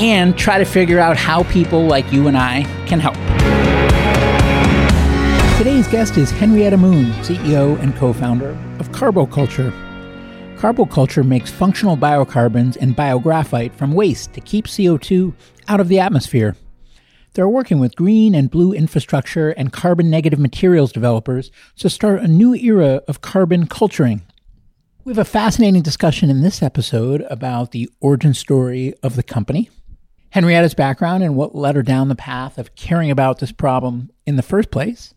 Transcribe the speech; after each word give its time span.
and 0.00 0.36
try 0.38 0.56
to 0.56 0.64
figure 0.64 0.98
out 0.98 1.14
how 1.18 1.42
people 1.44 1.84
like 1.84 2.10
you 2.10 2.26
and 2.26 2.36
I 2.36 2.62
can 2.86 2.98
help. 3.00 3.16
Today's 5.58 5.86
guest 5.88 6.16
is 6.16 6.30
Henrietta 6.30 6.78
Moon, 6.78 7.12
CEO 7.22 7.78
and 7.80 7.94
co 7.96 8.14
founder 8.14 8.56
of 8.78 8.90
Carboculture. 8.92 9.70
Carboculture 10.56 11.22
makes 11.22 11.50
functional 11.50 11.98
biocarbons 11.98 12.78
and 12.80 12.96
biographite 12.96 13.74
from 13.74 13.92
waste 13.92 14.32
to 14.32 14.40
keep 14.40 14.66
CO2 14.66 15.34
out 15.68 15.80
of 15.80 15.88
the 15.88 16.00
atmosphere. 16.00 16.56
They're 17.34 17.46
working 17.46 17.78
with 17.78 17.94
green 17.94 18.34
and 18.34 18.50
blue 18.50 18.72
infrastructure 18.72 19.50
and 19.50 19.70
carbon 19.70 20.08
negative 20.08 20.38
materials 20.38 20.92
developers 20.92 21.50
to 21.76 21.90
start 21.90 22.22
a 22.22 22.26
new 22.26 22.54
era 22.54 23.02
of 23.06 23.20
carbon 23.20 23.66
culturing. 23.66 24.22
We 25.04 25.10
have 25.10 25.18
a 25.18 25.24
fascinating 25.24 25.82
discussion 25.82 26.30
in 26.30 26.40
this 26.40 26.62
episode 26.62 27.20
about 27.28 27.72
the 27.72 27.90
origin 28.00 28.32
story 28.32 28.94
of 29.02 29.16
the 29.16 29.22
company, 29.22 29.68
Henrietta's 30.30 30.74
background 30.74 31.22
and 31.22 31.36
what 31.36 31.54
led 31.54 31.74
her 31.74 31.82
down 31.82 32.08
the 32.08 32.14
path 32.14 32.58
of 32.58 32.74
caring 32.74 33.10
about 33.10 33.38
this 33.38 33.52
problem 33.52 34.10
in 34.26 34.36
the 34.36 34.42
first 34.42 34.70
place. 34.70 35.14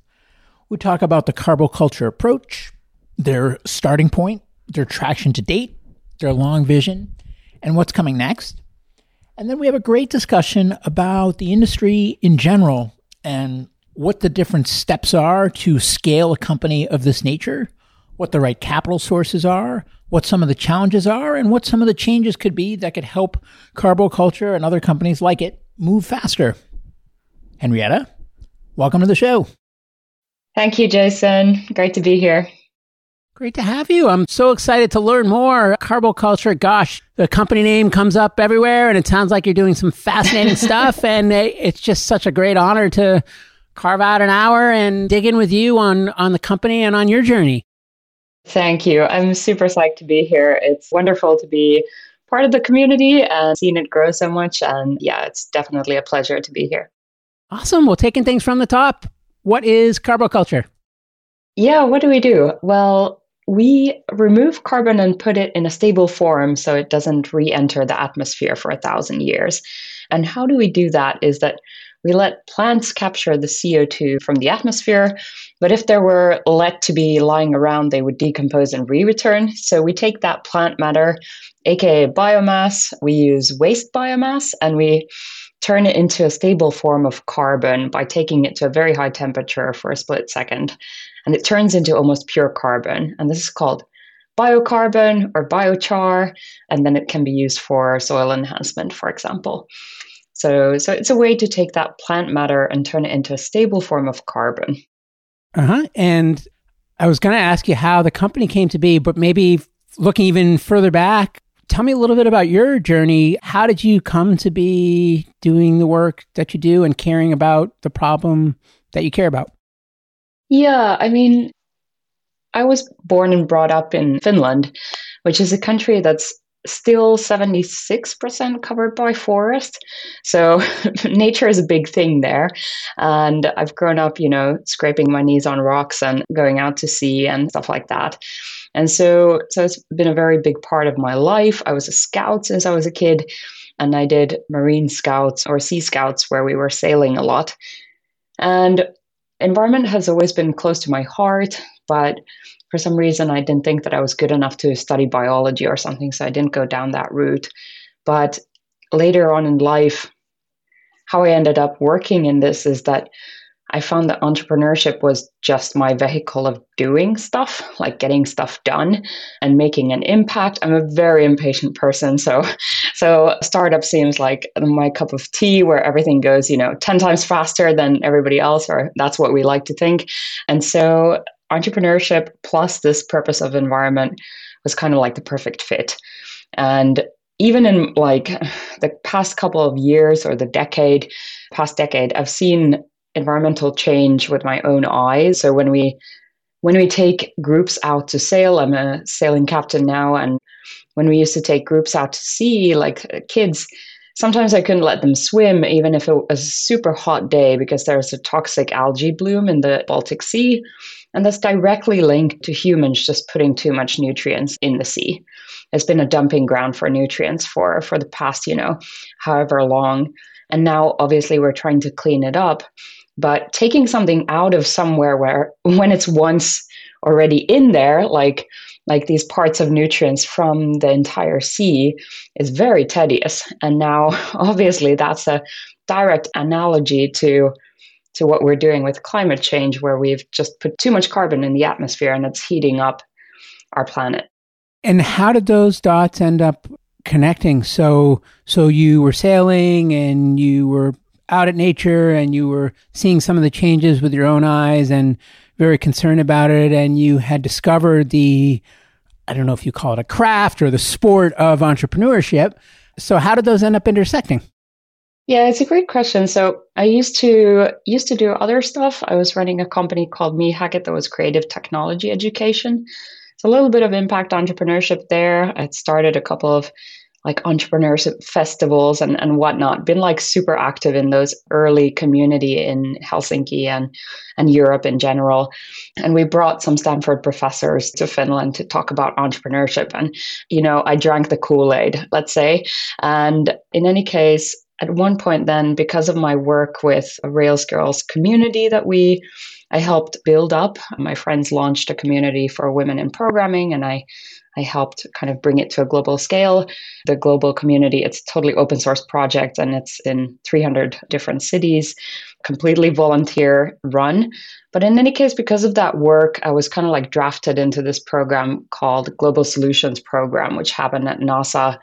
We 0.70 0.78
talk 0.78 1.02
about 1.02 1.28
the 1.28 1.34
carboculture 1.34 2.08
approach, 2.08 2.74
their 3.18 3.60
starting 3.66 4.10
point, 4.10 4.42
their 4.68 4.86
traction 4.86 5.34
to 5.34 5.42
date, 5.42 5.78
their 6.20 6.34
long 6.34 6.66
vision, 6.66 7.16
and 7.62 7.76
what's 7.76 7.92
coming 7.92 8.18
next. 8.18 8.62
And 9.38 9.50
then 9.50 9.60
we 9.60 9.68
have 9.68 9.76
a 9.76 9.80
great 9.80 10.10
discussion 10.10 10.78
about 10.84 11.38
the 11.38 11.54
industry 11.54 12.18
in 12.22 12.38
general 12.38 12.94
and 13.24 13.68
what 13.94 14.22
the 14.22 14.30
different 14.30 14.68
steps 14.68 15.14
are 15.14 15.50
to 15.50 15.80
scale 15.80 16.34
a 16.34 16.38
company 16.38 16.88
of 16.88 17.04
this 17.04 17.24
nature, 17.24 17.70
what 18.18 18.32
the 18.32 18.40
right 18.40 18.60
capital 18.60 19.00
sources 19.00 19.46
are, 19.46 19.86
what 20.10 20.26
some 20.26 20.42
of 20.42 20.48
the 20.48 20.56
challenges 20.56 21.08
are, 21.08 21.36
and 21.36 21.50
what 21.50 21.66
some 21.66 21.82
of 21.82 21.88
the 21.88 21.94
changes 21.94 22.36
could 22.36 22.56
be 22.56 22.76
that 22.78 22.94
could 22.94 23.04
help 23.04 23.44
Carboculture 23.76 24.56
and 24.56 24.64
other 24.64 24.80
companies 24.80 25.22
like 25.22 25.42
it 25.42 25.64
move 25.78 26.06
faster. 26.06 26.56
Henrietta, 27.58 28.08
welcome 28.76 29.02
to 29.02 29.08
the 29.08 29.16
show. 29.16 29.48
Thank 30.56 30.78
you, 30.78 30.88
Jason. 30.88 31.64
Great 31.74 31.96
to 31.96 32.02
be 32.02 32.20
here. 32.20 32.48
Great 33.36 33.56
to 33.56 33.64
have 33.64 33.90
you. 33.90 34.08
I'm 34.10 34.28
so 34.28 34.52
excited 34.52 34.92
to 34.92 35.00
learn 35.00 35.28
more. 35.28 35.76
Carboculture, 35.82 36.58
gosh, 36.58 37.02
the 37.16 37.28
company 37.28 37.64
name 37.64 37.90
comes 37.90 38.16
up 38.16 38.40
everywhere 38.40 38.90
and 38.90 38.98
it 38.98 39.08
sounds 39.08 39.32
like 39.32 39.48
you're 39.48 39.56
doing 39.56 39.74
some 39.74 39.92
fascinating 39.92 40.56
stuff. 40.68 41.04
And 41.04 41.34
it's 41.34 41.82
just 41.82 42.06
such 42.06 42.28
a 42.28 42.32
great 42.32 42.58
honor 42.58 42.90
to 42.92 43.24
carve 43.74 44.02
out 44.02 44.22
an 44.22 44.30
hour 44.30 44.70
and 44.70 45.10
dig 45.10 45.26
in 45.26 45.36
with 45.36 45.52
you 45.52 45.80
on, 45.80 46.10
on 46.10 46.32
the 46.32 46.38
company 46.38 46.84
and 46.84 46.96
on 46.96 47.08
your 47.08 47.24
journey. 47.24 47.66
Thank 48.46 48.86
you. 48.86 49.04
I'm 49.04 49.34
super 49.34 49.66
psyched 49.66 49.96
to 49.98 50.04
be 50.04 50.24
here. 50.24 50.60
It's 50.62 50.92
wonderful 50.92 51.38
to 51.40 51.48
be 51.48 51.86
part 52.30 52.46
of 52.46 52.52
the 52.52 52.60
community 52.60 53.24
and 53.24 53.58
seeing 53.58 53.78
it 53.78 53.90
grow 53.90 54.12
so 54.12 54.30
much. 54.30 54.62
And 54.62 54.98
yeah, 55.00 55.24
it's 55.24 55.46
definitely 55.50 55.96
a 55.96 56.02
pleasure 56.02 56.40
to 56.40 56.52
be 56.52 56.68
here. 56.68 56.90
Awesome. 57.52 57.86
Well, 57.86 57.96
taking 57.96 58.24
things 58.24 58.44
from 58.44 58.60
the 58.60 58.66
top, 58.66 59.06
what 59.44 59.64
is 59.64 60.00
carboculture? 60.00 60.66
Yeah, 61.56 61.84
what 61.84 62.02
do 62.02 62.10
we 62.10 62.20
do? 62.20 62.54
Well, 62.64 63.22
we 63.48 64.02
remove 64.12 64.64
carbon 64.64 65.00
and 65.00 65.20
put 65.20 65.38
it 65.38 65.52
in 65.54 65.66
a 65.66 65.70
stable 65.70 66.08
form 66.08 66.56
so 66.56 66.76
it 66.76 66.90
doesn't 66.90 67.34
re 67.34 67.52
enter 67.52 67.86
the 67.86 68.00
atmosphere 68.00 68.56
for 68.56 68.72
a 68.72 68.78
thousand 68.78 69.22
years. 69.22 69.62
And 70.10 70.26
how 70.26 70.46
do 70.46 70.56
we 70.56 70.70
do 70.70 70.90
that? 70.92 71.20
Is 71.22 71.40
that 71.40 71.60
we 72.04 72.14
let 72.14 72.46
plants 72.48 72.92
capture 72.92 73.38
the 73.38 73.48
CO2 73.48 74.22
from 74.22 74.36
the 74.36 74.50
atmosphere, 74.50 75.18
but 75.64 75.72
if 75.72 75.86
they 75.86 75.98
were 75.98 76.42
let 76.46 76.82
to 76.82 76.92
be 76.92 77.22
lying 77.22 77.56
around, 77.56 77.90
they 77.90 78.02
would 78.02 78.18
decompose 78.18 78.74
and 78.74 78.90
re 78.90 79.06
return. 79.06 79.50
So 79.54 79.82
we 79.82 79.94
take 79.94 80.20
that 80.20 80.44
plant 80.44 80.78
matter, 80.78 81.18
aka 81.64 82.08
biomass, 82.08 82.92
we 83.02 83.14
use 83.14 83.58
waste 83.62 83.94
biomass, 83.94 84.52
and 84.62 84.76
we 84.76 85.08
turn 85.62 85.86
it 85.86 85.96
into 85.96 86.26
a 86.26 86.30
stable 86.30 86.70
form 86.70 87.06
of 87.06 87.26
carbon 87.28 87.90
by 87.90 88.04
taking 88.04 88.44
it 88.44 88.58
to 88.58 88.66
a 88.66 88.70
very 88.70 88.94
high 88.94 89.10
temperature 89.10 89.72
for 89.72 89.90
a 89.90 89.96
split 89.96 90.30
second. 90.30 90.78
And 91.26 91.34
it 91.34 91.46
turns 91.46 91.76
into 91.76 91.96
almost 91.96 92.28
pure 92.28 92.50
carbon. 92.50 93.16
And 93.18 93.30
this 93.30 93.42
is 93.42 93.50
called 93.50 93.86
biocarbon 94.38 95.32
or 95.34 95.48
biochar, 95.48 96.36
and 96.72 96.86
then 96.86 96.98
it 96.98 97.08
can 97.08 97.24
be 97.24 97.32
used 97.32 97.60
for 97.60 98.02
soil 98.02 98.34
enhancement, 98.34 98.92
for 98.92 99.08
example. 99.08 99.68
So, 100.34 100.78
so 100.78 100.92
it's 100.92 101.10
a 101.10 101.16
way 101.16 101.38
to 101.38 101.48
take 101.48 101.72
that 101.72 101.98
plant 102.00 102.34
matter 102.34 102.66
and 102.66 102.86
turn 102.86 103.06
it 103.06 103.14
into 103.14 103.34
a 103.34 103.38
stable 103.38 103.80
form 103.80 104.10
of 104.10 104.26
carbon. 104.26 104.84
Uh 105.56 105.62
huh. 105.62 105.88
And 105.96 106.46
I 107.00 107.08
was 107.08 107.20
going 107.20 107.36
to 107.36 107.42
ask 107.42 107.68
you 107.68 107.76
how 107.76 108.02
the 108.02 108.12
company 108.12 108.48
came 108.48 108.70
to 108.70 108.80
be, 108.80 108.98
but 108.98 109.18
maybe 109.18 109.60
looking 109.98 110.26
even 110.26 110.58
further 110.58 110.92
back, 110.92 111.42
tell 111.68 111.84
me 111.84 111.92
a 111.92 111.98
little 111.98 112.16
bit 112.16 112.28
about 112.28 112.48
your 112.48 112.80
journey. 112.80 113.38
How 113.42 113.68
did 113.68 113.84
you 113.84 114.02
come 114.02 114.38
to 114.38 114.52
be 114.52 115.28
doing 115.42 115.80
the 115.80 115.88
work 115.88 116.26
that 116.36 116.54
you 116.54 116.60
do 116.60 116.84
and 116.84 116.98
caring 116.98 117.34
about 117.34 117.74
the 117.82 117.90
problem 117.90 118.56
that 118.94 119.04
you 119.04 119.12
care 119.12 119.28
about? 119.28 119.52
Yeah, 120.50 120.98
I 121.00 121.10
mean, 121.10 121.52
I 122.54 122.64
was 122.64 122.92
born 123.04 123.34
and 123.34 123.48
brought 123.48 123.72
up 123.72 123.96
in 123.96 124.20
Finland, 124.20 124.78
which 125.24 125.40
is 125.40 125.52
a 125.52 125.58
country 125.58 126.02
that's 126.02 126.34
still 126.66 127.18
76% 127.18 128.62
covered 128.62 128.96
by 128.96 129.14
forest. 129.14 129.84
So 130.24 130.62
nature 131.06 131.48
is 131.48 131.60
a 131.60 131.64
big 131.64 131.90
thing 131.90 132.22
there. 132.22 132.50
And 132.98 133.52
I've 133.58 133.76
grown 133.76 134.00
up, 134.00 134.20
you 134.20 134.30
know, 134.30 134.58
scraping 134.66 135.12
my 135.12 135.22
knees 135.22 135.46
on 135.46 135.60
rocks 135.60 136.02
and 136.02 136.24
going 136.34 136.60
out 136.60 136.78
to 136.78 136.88
sea 136.88 137.28
and 137.28 137.50
stuff 137.50 137.70
like 137.70 137.88
that. 137.88 138.18
And 138.74 138.90
so 138.90 139.42
so 139.50 139.64
it's 139.64 139.84
been 139.96 140.08
a 140.08 140.14
very 140.14 140.40
big 140.40 140.62
part 140.62 140.88
of 140.88 140.98
my 140.98 141.14
life. 141.14 141.62
I 141.66 141.74
was 141.74 141.88
a 141.88 141.92
scout 141.92 142.46
since 142.46 142.66
I 142.66 142.74
was 142.74 142.86
a 142.86 142.92
kid 142.92 143.30
and 143.80 143.96
I 143.96 144.06
did 144.06 144.38
marine 144.50 144.90
scouts 144.90 145.46
or 145.46 145.60
sea 145.60 145.80
scouts 145.80 146.30
where 146.30 146.44
we 146.44 146.56
were 146.56 146.70
sailing 146.70 147.18
a 147.18 147.24
lot. 147.24 147.56
And 148.40 148.88
environment 149.40 149.88
has 149.88 150.08
always 150.08 150.32
been 150.32 150.54
close 150.54 150.80
to 150.80 150.92
my 150.92 151.04
heart, 151.04 151.62
but 151.88 152.20
for 152.74 152.80
some 152.80 152.96
reason, 152.96 153.30
I 153.30 153.40
didn't 153.40 153.66
think 153.66 153.84
that 153.84 153.94
I 153.94 154.02
was 154.02 154.16
good 154.16 154.32
enough 154.32 154.58
to 154.58 154.76
study 154.76 155.06
biology 155.06 155.68
or 155.68 155.78
something, 155.78 156.12
so 156.12 156.26
I 156.26 156.32
didn't 156.32 156.54
go 156.54 156.66
down 156.66 156.90
that 156.90 157.12
route. 157.12 157.48
But 158.04 158.40
later 158.92 159.32
on 159.32 159.46
in 159.46 159.60
life, 159.60 160.12
how 161.06 161.24
I 161.24 161.30
ended 161.30 161.60
up 161.60 161.80
working 161.80 162.26
in 162.26 162.40
this 162.40 162.66
is 162.66 162.82
that 162.84 163.12
I 163.70 163.80
found 163.80 164.10
that 164.10 164.22
entrepreneurship 164.22 165.04
was 165.04 165.30
just 165.44 165.76
my 165.76 165.94
vehicle 165.94 166.48
of 166.48 166.60
doing 166.76 167.16
stuff, 167.16 167.62
like 167.80 168.00
getting 168.00 168.26
stuff 168.26 168.64
done 168.64 169.04
and 169.40 169.56
making 169.56 169.94
an 169.94 170.02
impact. 170.02 170.58
I'm 170.64 170.74
a 170.74 170.88
very 170.94 171.26
impatient 171.26 171.76
person, 171.76 172.18
so 172.18 172.42
so 172.96 173.38
startup 173.44 173.84
seems 173.84 174.20
like 174.20 174.52
my 174.60 174.90
cup 174.90 175.14
of 175.14 175.32
tea 175.32 175.62
where 175.62 175.84
everything 175.84 176.22
goes, 176.22 176.50
you 176.50 176.58
know, 176.58 176.74
10 176.82 176.98
times 176.98 177.24
faster 177.24 177.72
than 177.72 178.04
everybody 178.04 178.40
else 178.40 178.68
or 178.68 178.92
that's 178.96 179.20
what 179.20 179.32
we 179.32 179.44
like 179.44 179.66
to 179.66 179.76
think. 179.76 180.10
And 180.48 180.64
so 180.64 181.24
entrepreneurship 181.60 182.30
plus 182.44 182.80
this 182.80 183.04
purpose 183.04 183.42
of 183.42 183.56
environment 183.56 184.20
was 184.64 184.76
kind 184.76 184.94
of 184.94 185.00
like 185.00 185.16
the 185.16 185.22
perfect 185.22 185.62
fit. 185.62 185.96
And 186.54 187.04
even 187.40 187.66
in 187.66 187.94
like 187.96 188.28
the 188.82 188.90
past 189.04 189.38
couple 189.38 189.62
of 189.62 189.78
years 189.78 190.26
or 190.26 190.36
the 190.36 190.46
decade, 190.46 191.12
past 191.52 191.78
decade, 191.78 192.14
I've 192.14 192.30
seen 192.30 192.84
environmental 193.16 193.74
change 193.74 194.30
with 194.30 194.44
my 194.44 194.62
own 194.62 194.86
eyes. 194.86 195.42
So 195.42 195.54
when 195.54 195.70
we 195.72 195.98
when 196.62 196.78
we 196.78 196.88
take 196.88 197.34
groups 197.42 197.78
out 197.84 198.08
to 198.08 198.20
sail, 198.20 198.60
I'm 198.60 198.74
a 198.74 199.06
sailing 199.06 199.46
captain 199.46 199.86
now, 199.86 200.16
and 200.16 200.40
when 200.94 201.10
we 201.10 201.18
used 201.18 201.34
to 201.34 201.42
take 201.42 201.66
groups 201.66 201.94
out 201.94 202.14
to 202.14 202.20
sea, 202.20 202.76
like 202.76 203.06
uh, 203.14 203.20
kids, 203.28 203.68
sometimes 204.16 204.54
I 204.54 204.62
couldn't 204.62 204.84
let 204.84 205.02
them 205.02 205.14
swim, 205.14 205.66
even 205.66 205.94
if 205.94 206.08
it 206.08 206.16
was 206.30 206.42
a 206.42 206.52
super 206.52 206.94
hot 206.94 207.30
day, 207.30 207.58
because 207.58 207.84
there's 207.84 208.14
a 208.14 208.18
toxic 208.18 208.72
algae 208.72 209.12
bloom 209.12 209.50
in 209.50 209.60
the 209.60 209.84
Baltic 209.88 210.22
Sea. 210.22 210.64
And 211.14 211.26
that's 211.26 211.38
directly 211.38 212.02
linked 212.02 212.44
to 212.44 212.52
humans 212.52 213.06
just 213.06 213.28
putting 213.30 213.56
too 213.56 213.72
much 213.72 214.00
nutrients 214.00 214.58
in 214.62 214.78
the 214.78 214.86
sea. 214.86 215.24
It's 215.72 215.84
been 215.84 216.00
a 216.00 216.06
dumping 216.06 216.46
ground 216.46 216.76
for 216.76 216.90
nutrients 216.90 217.46
for, 217.46 217.82
for 217.82 217.98
the 217.98 218.06
past, 218.06 218.48
you 218.48 218.56
know, 218.56 218.80
however 219.20 219.64
long. 219.64 220.14
And 220.50 220.64
now 220.64 220.96
obviously 221.00 221.40
we're 221.40 221.52
trying 221.52 221.82
to 221.82 221.92
clean 221.92 222.24
it 222.24 222.36
up. 222.36 222.64
But 223.18 223.54
taking 223.54 223.86
something 223.86 224.26
out 224.30 224.54
of 224.54 224.66
somewhere 224.66 225.18
where 225.18 225.52
when 225.64 225.92
it's 225.92 226.08
once 226.08 226.66
already 227.06 227.40
in 227.46 227.72
there, 227.72 228.08
like 228.08 228.48
like 228.86 229.08
these 229.08 229.24
parts 229.24 229.62
of 229.62 229.72
nutrients 229.72 230.26
from 230.26 230.74
the 230.76 230.92
entire 230.92 231.40
sea 231.40 231.96
is 232.38 232.50
very 232.50 232.86
tedious. 232.86 233.42
And 233.62 233.80
now 233.80 234.10
obviously 234.34 234.96
that's 234.96 235.28
a 235.28 235.42
direct 235.88 236.28
analogy 236.36 237.10
to 237.10 237.54
to 238.14 238.28
what 238.28 238.44
we're 238.44 238.56
doing 238.56 238.84
with 238.84 239.04
climate 239.04 239.42
change 239.42 239.82
where 239.82 239.98
we've 239.98 240.30
just 240.32 240.60
put 240.60 240.78
too 240.78 240.92
much 240.92 241.10
carbon 241.10 241.44
in 241.44 241.54
the 241.54 241.64
atmosphere 241.64 242.14
and 242.14 242.26
it's 242.26 242.46
heating 242.46 242.80
up 242.80 243.02
our 243.74 243.86
planet. 243.86 244.30
And 244.84 245.02
how 245.02 245.34
did 245.34 245.46
those 245.46 245.82
dots 245.82 246.22
end 246.22 246.42
up 246.42 246.68
connecting? 247.06 247.64
So 247.64 248.22
so 248.46 248.68
you 248.68 249.02
were 249.02 249.14
sailing 249.14 249.94
and 249.94 250.40
you 250.40 250.68
were 250.68 250.94
out 251.30 251.48
at 251.48 251.56
nature 251.56 252.12
and 252.12 252.36
you 252.36 252.48
were 252.48 252.74
seeing 252.94 253.20
some 253.20 253.38
of 253.38 253.44
the 253.44 253.50
changes 253.50 254.02
with 254.02 254.14
your 254.14 254.26
own 254.26 254.44
eyes 254.44 254.92
and 254.92 255.18
very 255.58 255.78
concerned 255.78 256.20
about 256.20 256.52
it 256.52 256.72
and 256.72 257.00
you 257.00 257.18
had 257.18 257.42
discovered 257.42 258.10
the 258.10 258.62
I 259.28 259.34
don't 259.34 259.46
know 259.46 259.54
if 259.54 259.66
you 259.66 259.72
call 259.72 259.94
it 259.94 260.00
a 260.00 260.04
craft 260.04 260.62
or 260.62 260.70
the 260.70 260.78
sport 260.78 261.34
of 261.34 261.62
entrepreneurship. 261.62 262.54
So 263.00 263.18
how 263.18 263.36
did 263.36 263.46
those 263.46 263.64
end 263.64 263.76
up 263.76 263.88
intersecting? 263.88 264.42
Yeah, 265.28 265.48
it's 265.48 265.62
a 265.62 265.66
great 265.66 265.88
question. 265.88 266.28
So 266.28 266.64
I 266.76 266.84
used 266.84 267.18
to 267.20 267.70
used 267.86 268.08
to 268.08 268.16
do 268.16 268.32
other 268.32 268.62
stuff. 268.62 269.04
I 269.08 269.16
was 269.16 269.36
running 269.36 269.62
a 269.62 269.66
company 269.66 270.06
called 270.06 270.38
MEHackit 270.38 270.84
that 270.84 270.92
was 270.92 271.08
creative 271.08 271.48
technology 271.48 272.12
education. 272.12 272.84
It's 273.36 273.44
a 273.46 273.48
little 273.48 273.70
bit 273.70 273.84
of 273.84 273.94
impact 273.94 274.34
entrepreneurship 274.34 275.08
there. 275.10 275.54
I 275.58 275.70
started 275.72 276.18
a 276.18 276.22
couple 276.22 276.52
of 276.54 276.72
like 277.26 277.42
entrepreneurship 277.44 278.22
festivals 278.24 279.00
and, 279.00 279.20
and 279.22 279.38
whatnot, 279.38 279.86
been 279.86 280.00
like 280.00 280.20
super 280.20 280.58
active 280.58 280.94
in 280.94 281.10
those 281.10 281.34
early 281.52 281.90
community 281.90 282.62
in 282.62 282.98
Helsinki 283.02 283.66
and, 283.66 283.96
and 284.38 284.52
Europe 284.52 284.86
in 284.86 285.00
general. 285.00 285.50
And 285.96 286.14
we 286.14 286.26
brought 286.26 286.62
some 286.62 286.76
Stanford 286.76 287.24
professors 287.24 287.92
to 287.92 288.08
Finland 288.08 288.56
to 288.56 288.66
talk 288.66 288.92
about 288.92 289.16
entrepreneurship. 289.16 289.92
And, 289.94 290.14
you 290.50 290.62
know, 290.62 290.84
I 290.86 290.98
drank 290.98 291.30
the 291.30 291.38
Kool 291.38 291.74
Aid, 291.74 292.08
let's 292.12 292.34
say. 292.34 292.66
And 293.02 293.56
in 293.72 293.86
any 293.86 294.04
case, 294.04 294.54
at 294.84 294.96
one 294.96 295.18
point 295.18 295.46
then 295.46 295.76
because 295.76 296.10
of 296.10 296.16
my 296.16 296.36
work 296.36 296.84
with 296.84 297.18
a 297.24 297.30
rails 297.30 297.64
girls 297.66 298.04
community 298.04 298.68
that 298.68 298.86
we 298.86 299.22
i 299.72 299.80
helped 299.80 300.18
build 300.24 300.52
up. 300.54 300.78
My 300.98 301.16
friends 301.16 301.52
launched 301.52 301.90
a 301.90 301.96
community 301.96 302.48
for 302.48 302.72
women 302.72 303.00
in 303.00 303.10
programming 303.10 303.74
and 303.74 303.86
i 303.86 304.06
i 304.58 304.62
helped 304.62 305.08
kind 305.18 305.32
of 305.32 305.42
bring 305.42 305.58
it 305.58 305.70
to 305.72 305.82
a 305.82 305.92
global 305.94 306.18
scale. 306.18 306.68
The 307.08 307.16
global 307.16 307.54
community 307.54 308.04
it's 308.04 308.22
totally 308.34 308.56
open 308.56 308.80
source 308.80 309.04
project 309.14 309.58
and 309.58 309.74
it's 309.74 310.00
in 310.02 310.38
300 310.44 311.00
different 311.10 311.42
cities 311.42 311.96
completely 312.44 312.90
volunteer 312.90 313.78
run. 313.84 314.30
But 314.74 314.84
in 314.84 315.00
any 315.00 315.14
case 315.14 315.34
because 315.34 315.64
of 315.64 315.76
that 315.76 315.98
work 315.98 316.40
i 316.44 316.52
was 316.52 316.68
kind 316.68 316.86
of 316.86 316.92
like 316.92 317.16
drafted 317.18 317.58
into 317.58 317.82
this 317.82 318.00
program 318.00 318.66
called 318.80 319.16
global 319.18 319.46
solutions 319.46 320.00
program 320.02 320.58
which 320.58 320.72
happened 320.72 321.08
at 321.08 321.22
nasa 321.32 321.80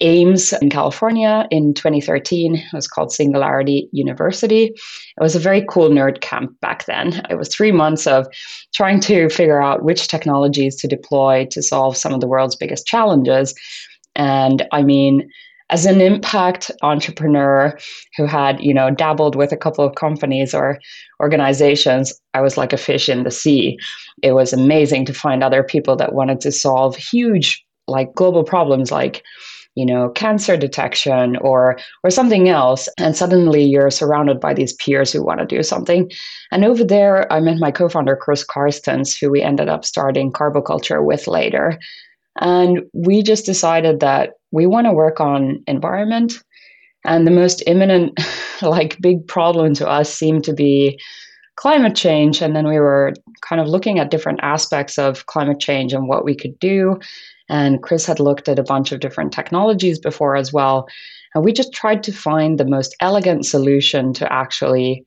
Ames 0.00 0.52
in 0.54 0.68
California 0.68 1.46
in 1.50 1.72
2013. 1.72 2.56
It 2.56 2.64
was 2.72 2.86
called 2.86 3.12
Singularity 3.12 3.88
University. 3.92 4.64
It 4.66 5.22
was 5.22 5.34
a 5.34 5.40
very 5.40 5.64
cool 5.68 5.88
nerd 5.88 6.20
camp 6.20 6.58
back 6.60 6.84
then. 6.84 7.24
It 7.30 7.36
was 7.36 7.48
three 7.48 7.72
months 7.72 8.06
of 8.06 8.26
trying 8.74 9.00
to 9.00 9.30
figure 9.30 9.62
out 9.62 9.84
which 9.84 10.08
technologies 10.08 10.76
to 10.76 10.88
deploy 10.88 11.46
to 11.50 11.62
solve 11.62 11.96
some 11.96 12.12
of 12.12 12.20
the 12.20 12.28
world's 12.28 12.56
biggest 12.56 12.86
challenges. 12.86 13.54
And 14.14 14.66
I 14.70 14.82
mean, 14.82 15.30
as 15.70 15.84
an 15.84 16.00
impact 16.00 16.70
entrepreneur 16.82 17.76
who 18.16 18.26
had, 18.26 18.60
you 18.60 18.72
know, 18.72 18.90
dabbled 18.90 19.34
with 19.34 19.50
a 19.50 19.56
couple 19.56 19.84
of 19.84 19.96
companies 19.96 20.54
or 20.54 20.78
organizations, 21.20 22.14
I 22.34 22.40
was 22.40 22.56
like 22.56 22.72
a 22.72 22.78
fish 22.78 23.08
in 23.08 23.24
the 23.24 23.30
sea. 23.30 23.78
It 24.22 24.32
was 24.32 24.52
amazing 24.52 25.06
to 25.06 25.14
find 25.14 25.42
other 25.42 25.62
people 25.62 25.96
that 25.96 26.12
wanted 26.12 26.40
to 26.42 26.52
solve 26.52 26.96
huge, 26.96 27.64
like 27.88 28.14
global 28.14 28.44
problems 28.44 28.92
like 28.92 29.24
you 29.76 29.86
know 29.86 30.08
cancer 30.08 30.56
detection 30.56 31.36
or 31.36 31.78
or 32.02 32.10
something 32.10 32.48
else 32.48 32.88
and 32.98 33.16
suddenly 33.16 33.62
you're 33.62 33.90
surrounded 33.90 34.40
by 34.40 34.52
these 34.52 34.72
peers 34.72 35.12
who 35.12 35.24
want 35.24 35.38
to 35.38 35.46
do 35.46 35.62
something. 35.62 36.10
And 36.50 36.64
over 36.64 36.82
there 36.82 37.32
i 37.32 37.38
met 37.38 37.58
my 37.58 37.70
co-founder 37.70 38.16
chris 38.16 38.44
Carstens 38.44 39.16
who 39.18 39.30
we 39.30 39.42
ended 39.42 39.68
up 39.68 39.84
starting 39.84 40.32
carboculture 40.32 41.04
with 41.04 41.28
later. 41.28 41.78
And 42.38 42.82
we 42.92 43.22
just 43.22 43.46
decided 43.46 44.00
that 44.00 44.34
we 44.50 44.66
want 44.66 44.86
to 44.86 44.92
work 44.92 45.20
on 45.20 45.62
environment 45.66 46.42
and 47.04 47.26
the 47.26 47.30
most 47.30 47.62
imminent 47.66 48.18
like 48.62 49.00
big 49.00 49.26
problem 49.26 49.74
to 49.74 49.88
us 49.88 50.12
seemed 50.12 50.44
to 50.44 50.52
be 50.52 50.98
climate 51.56 51.96
change 51.96 52.42
and 52.42 52.54
then 52.54 52.68
we 52.68 52.78
were 52.78 53.14
kind 53.40 53.60
of 53.60 53.68
looking 53.68 53.98
at 53.98 54.10
different 54.10 54.38
aspects 54.42 54.98
of 54.98 55.26
climate 55.26 55.58
change 55.58 55.94
and 55.94 56.08
what 56.08 56.24
we 56.24 56.34
could 56.34 56.58
do 56.58 56.98
and 57.48 57.82
Chris 57.82 58.06
had 58.06 58.20
looked 58.20 58.48
at 58.48 58.58
a 58.58 58.64
bunch 58.64 58.92
of 58.92 59.00
different 59.00 59.32
technologies 59.32 59.98
before 59.98 60.36
as 60.36 60.52
well. 60.52 60.88
And 61.34 61.44
we 61.44 61.52
just 61.52 61.72
tried 61.72 62.02
to 62.04 62.12
find 62.12 62.58
the 62.58 62.64
most 62.64 62.96
elegant 63.00 63.46
solution 63.46 64.12
to 64.14 64.32
actually 64.32 65.04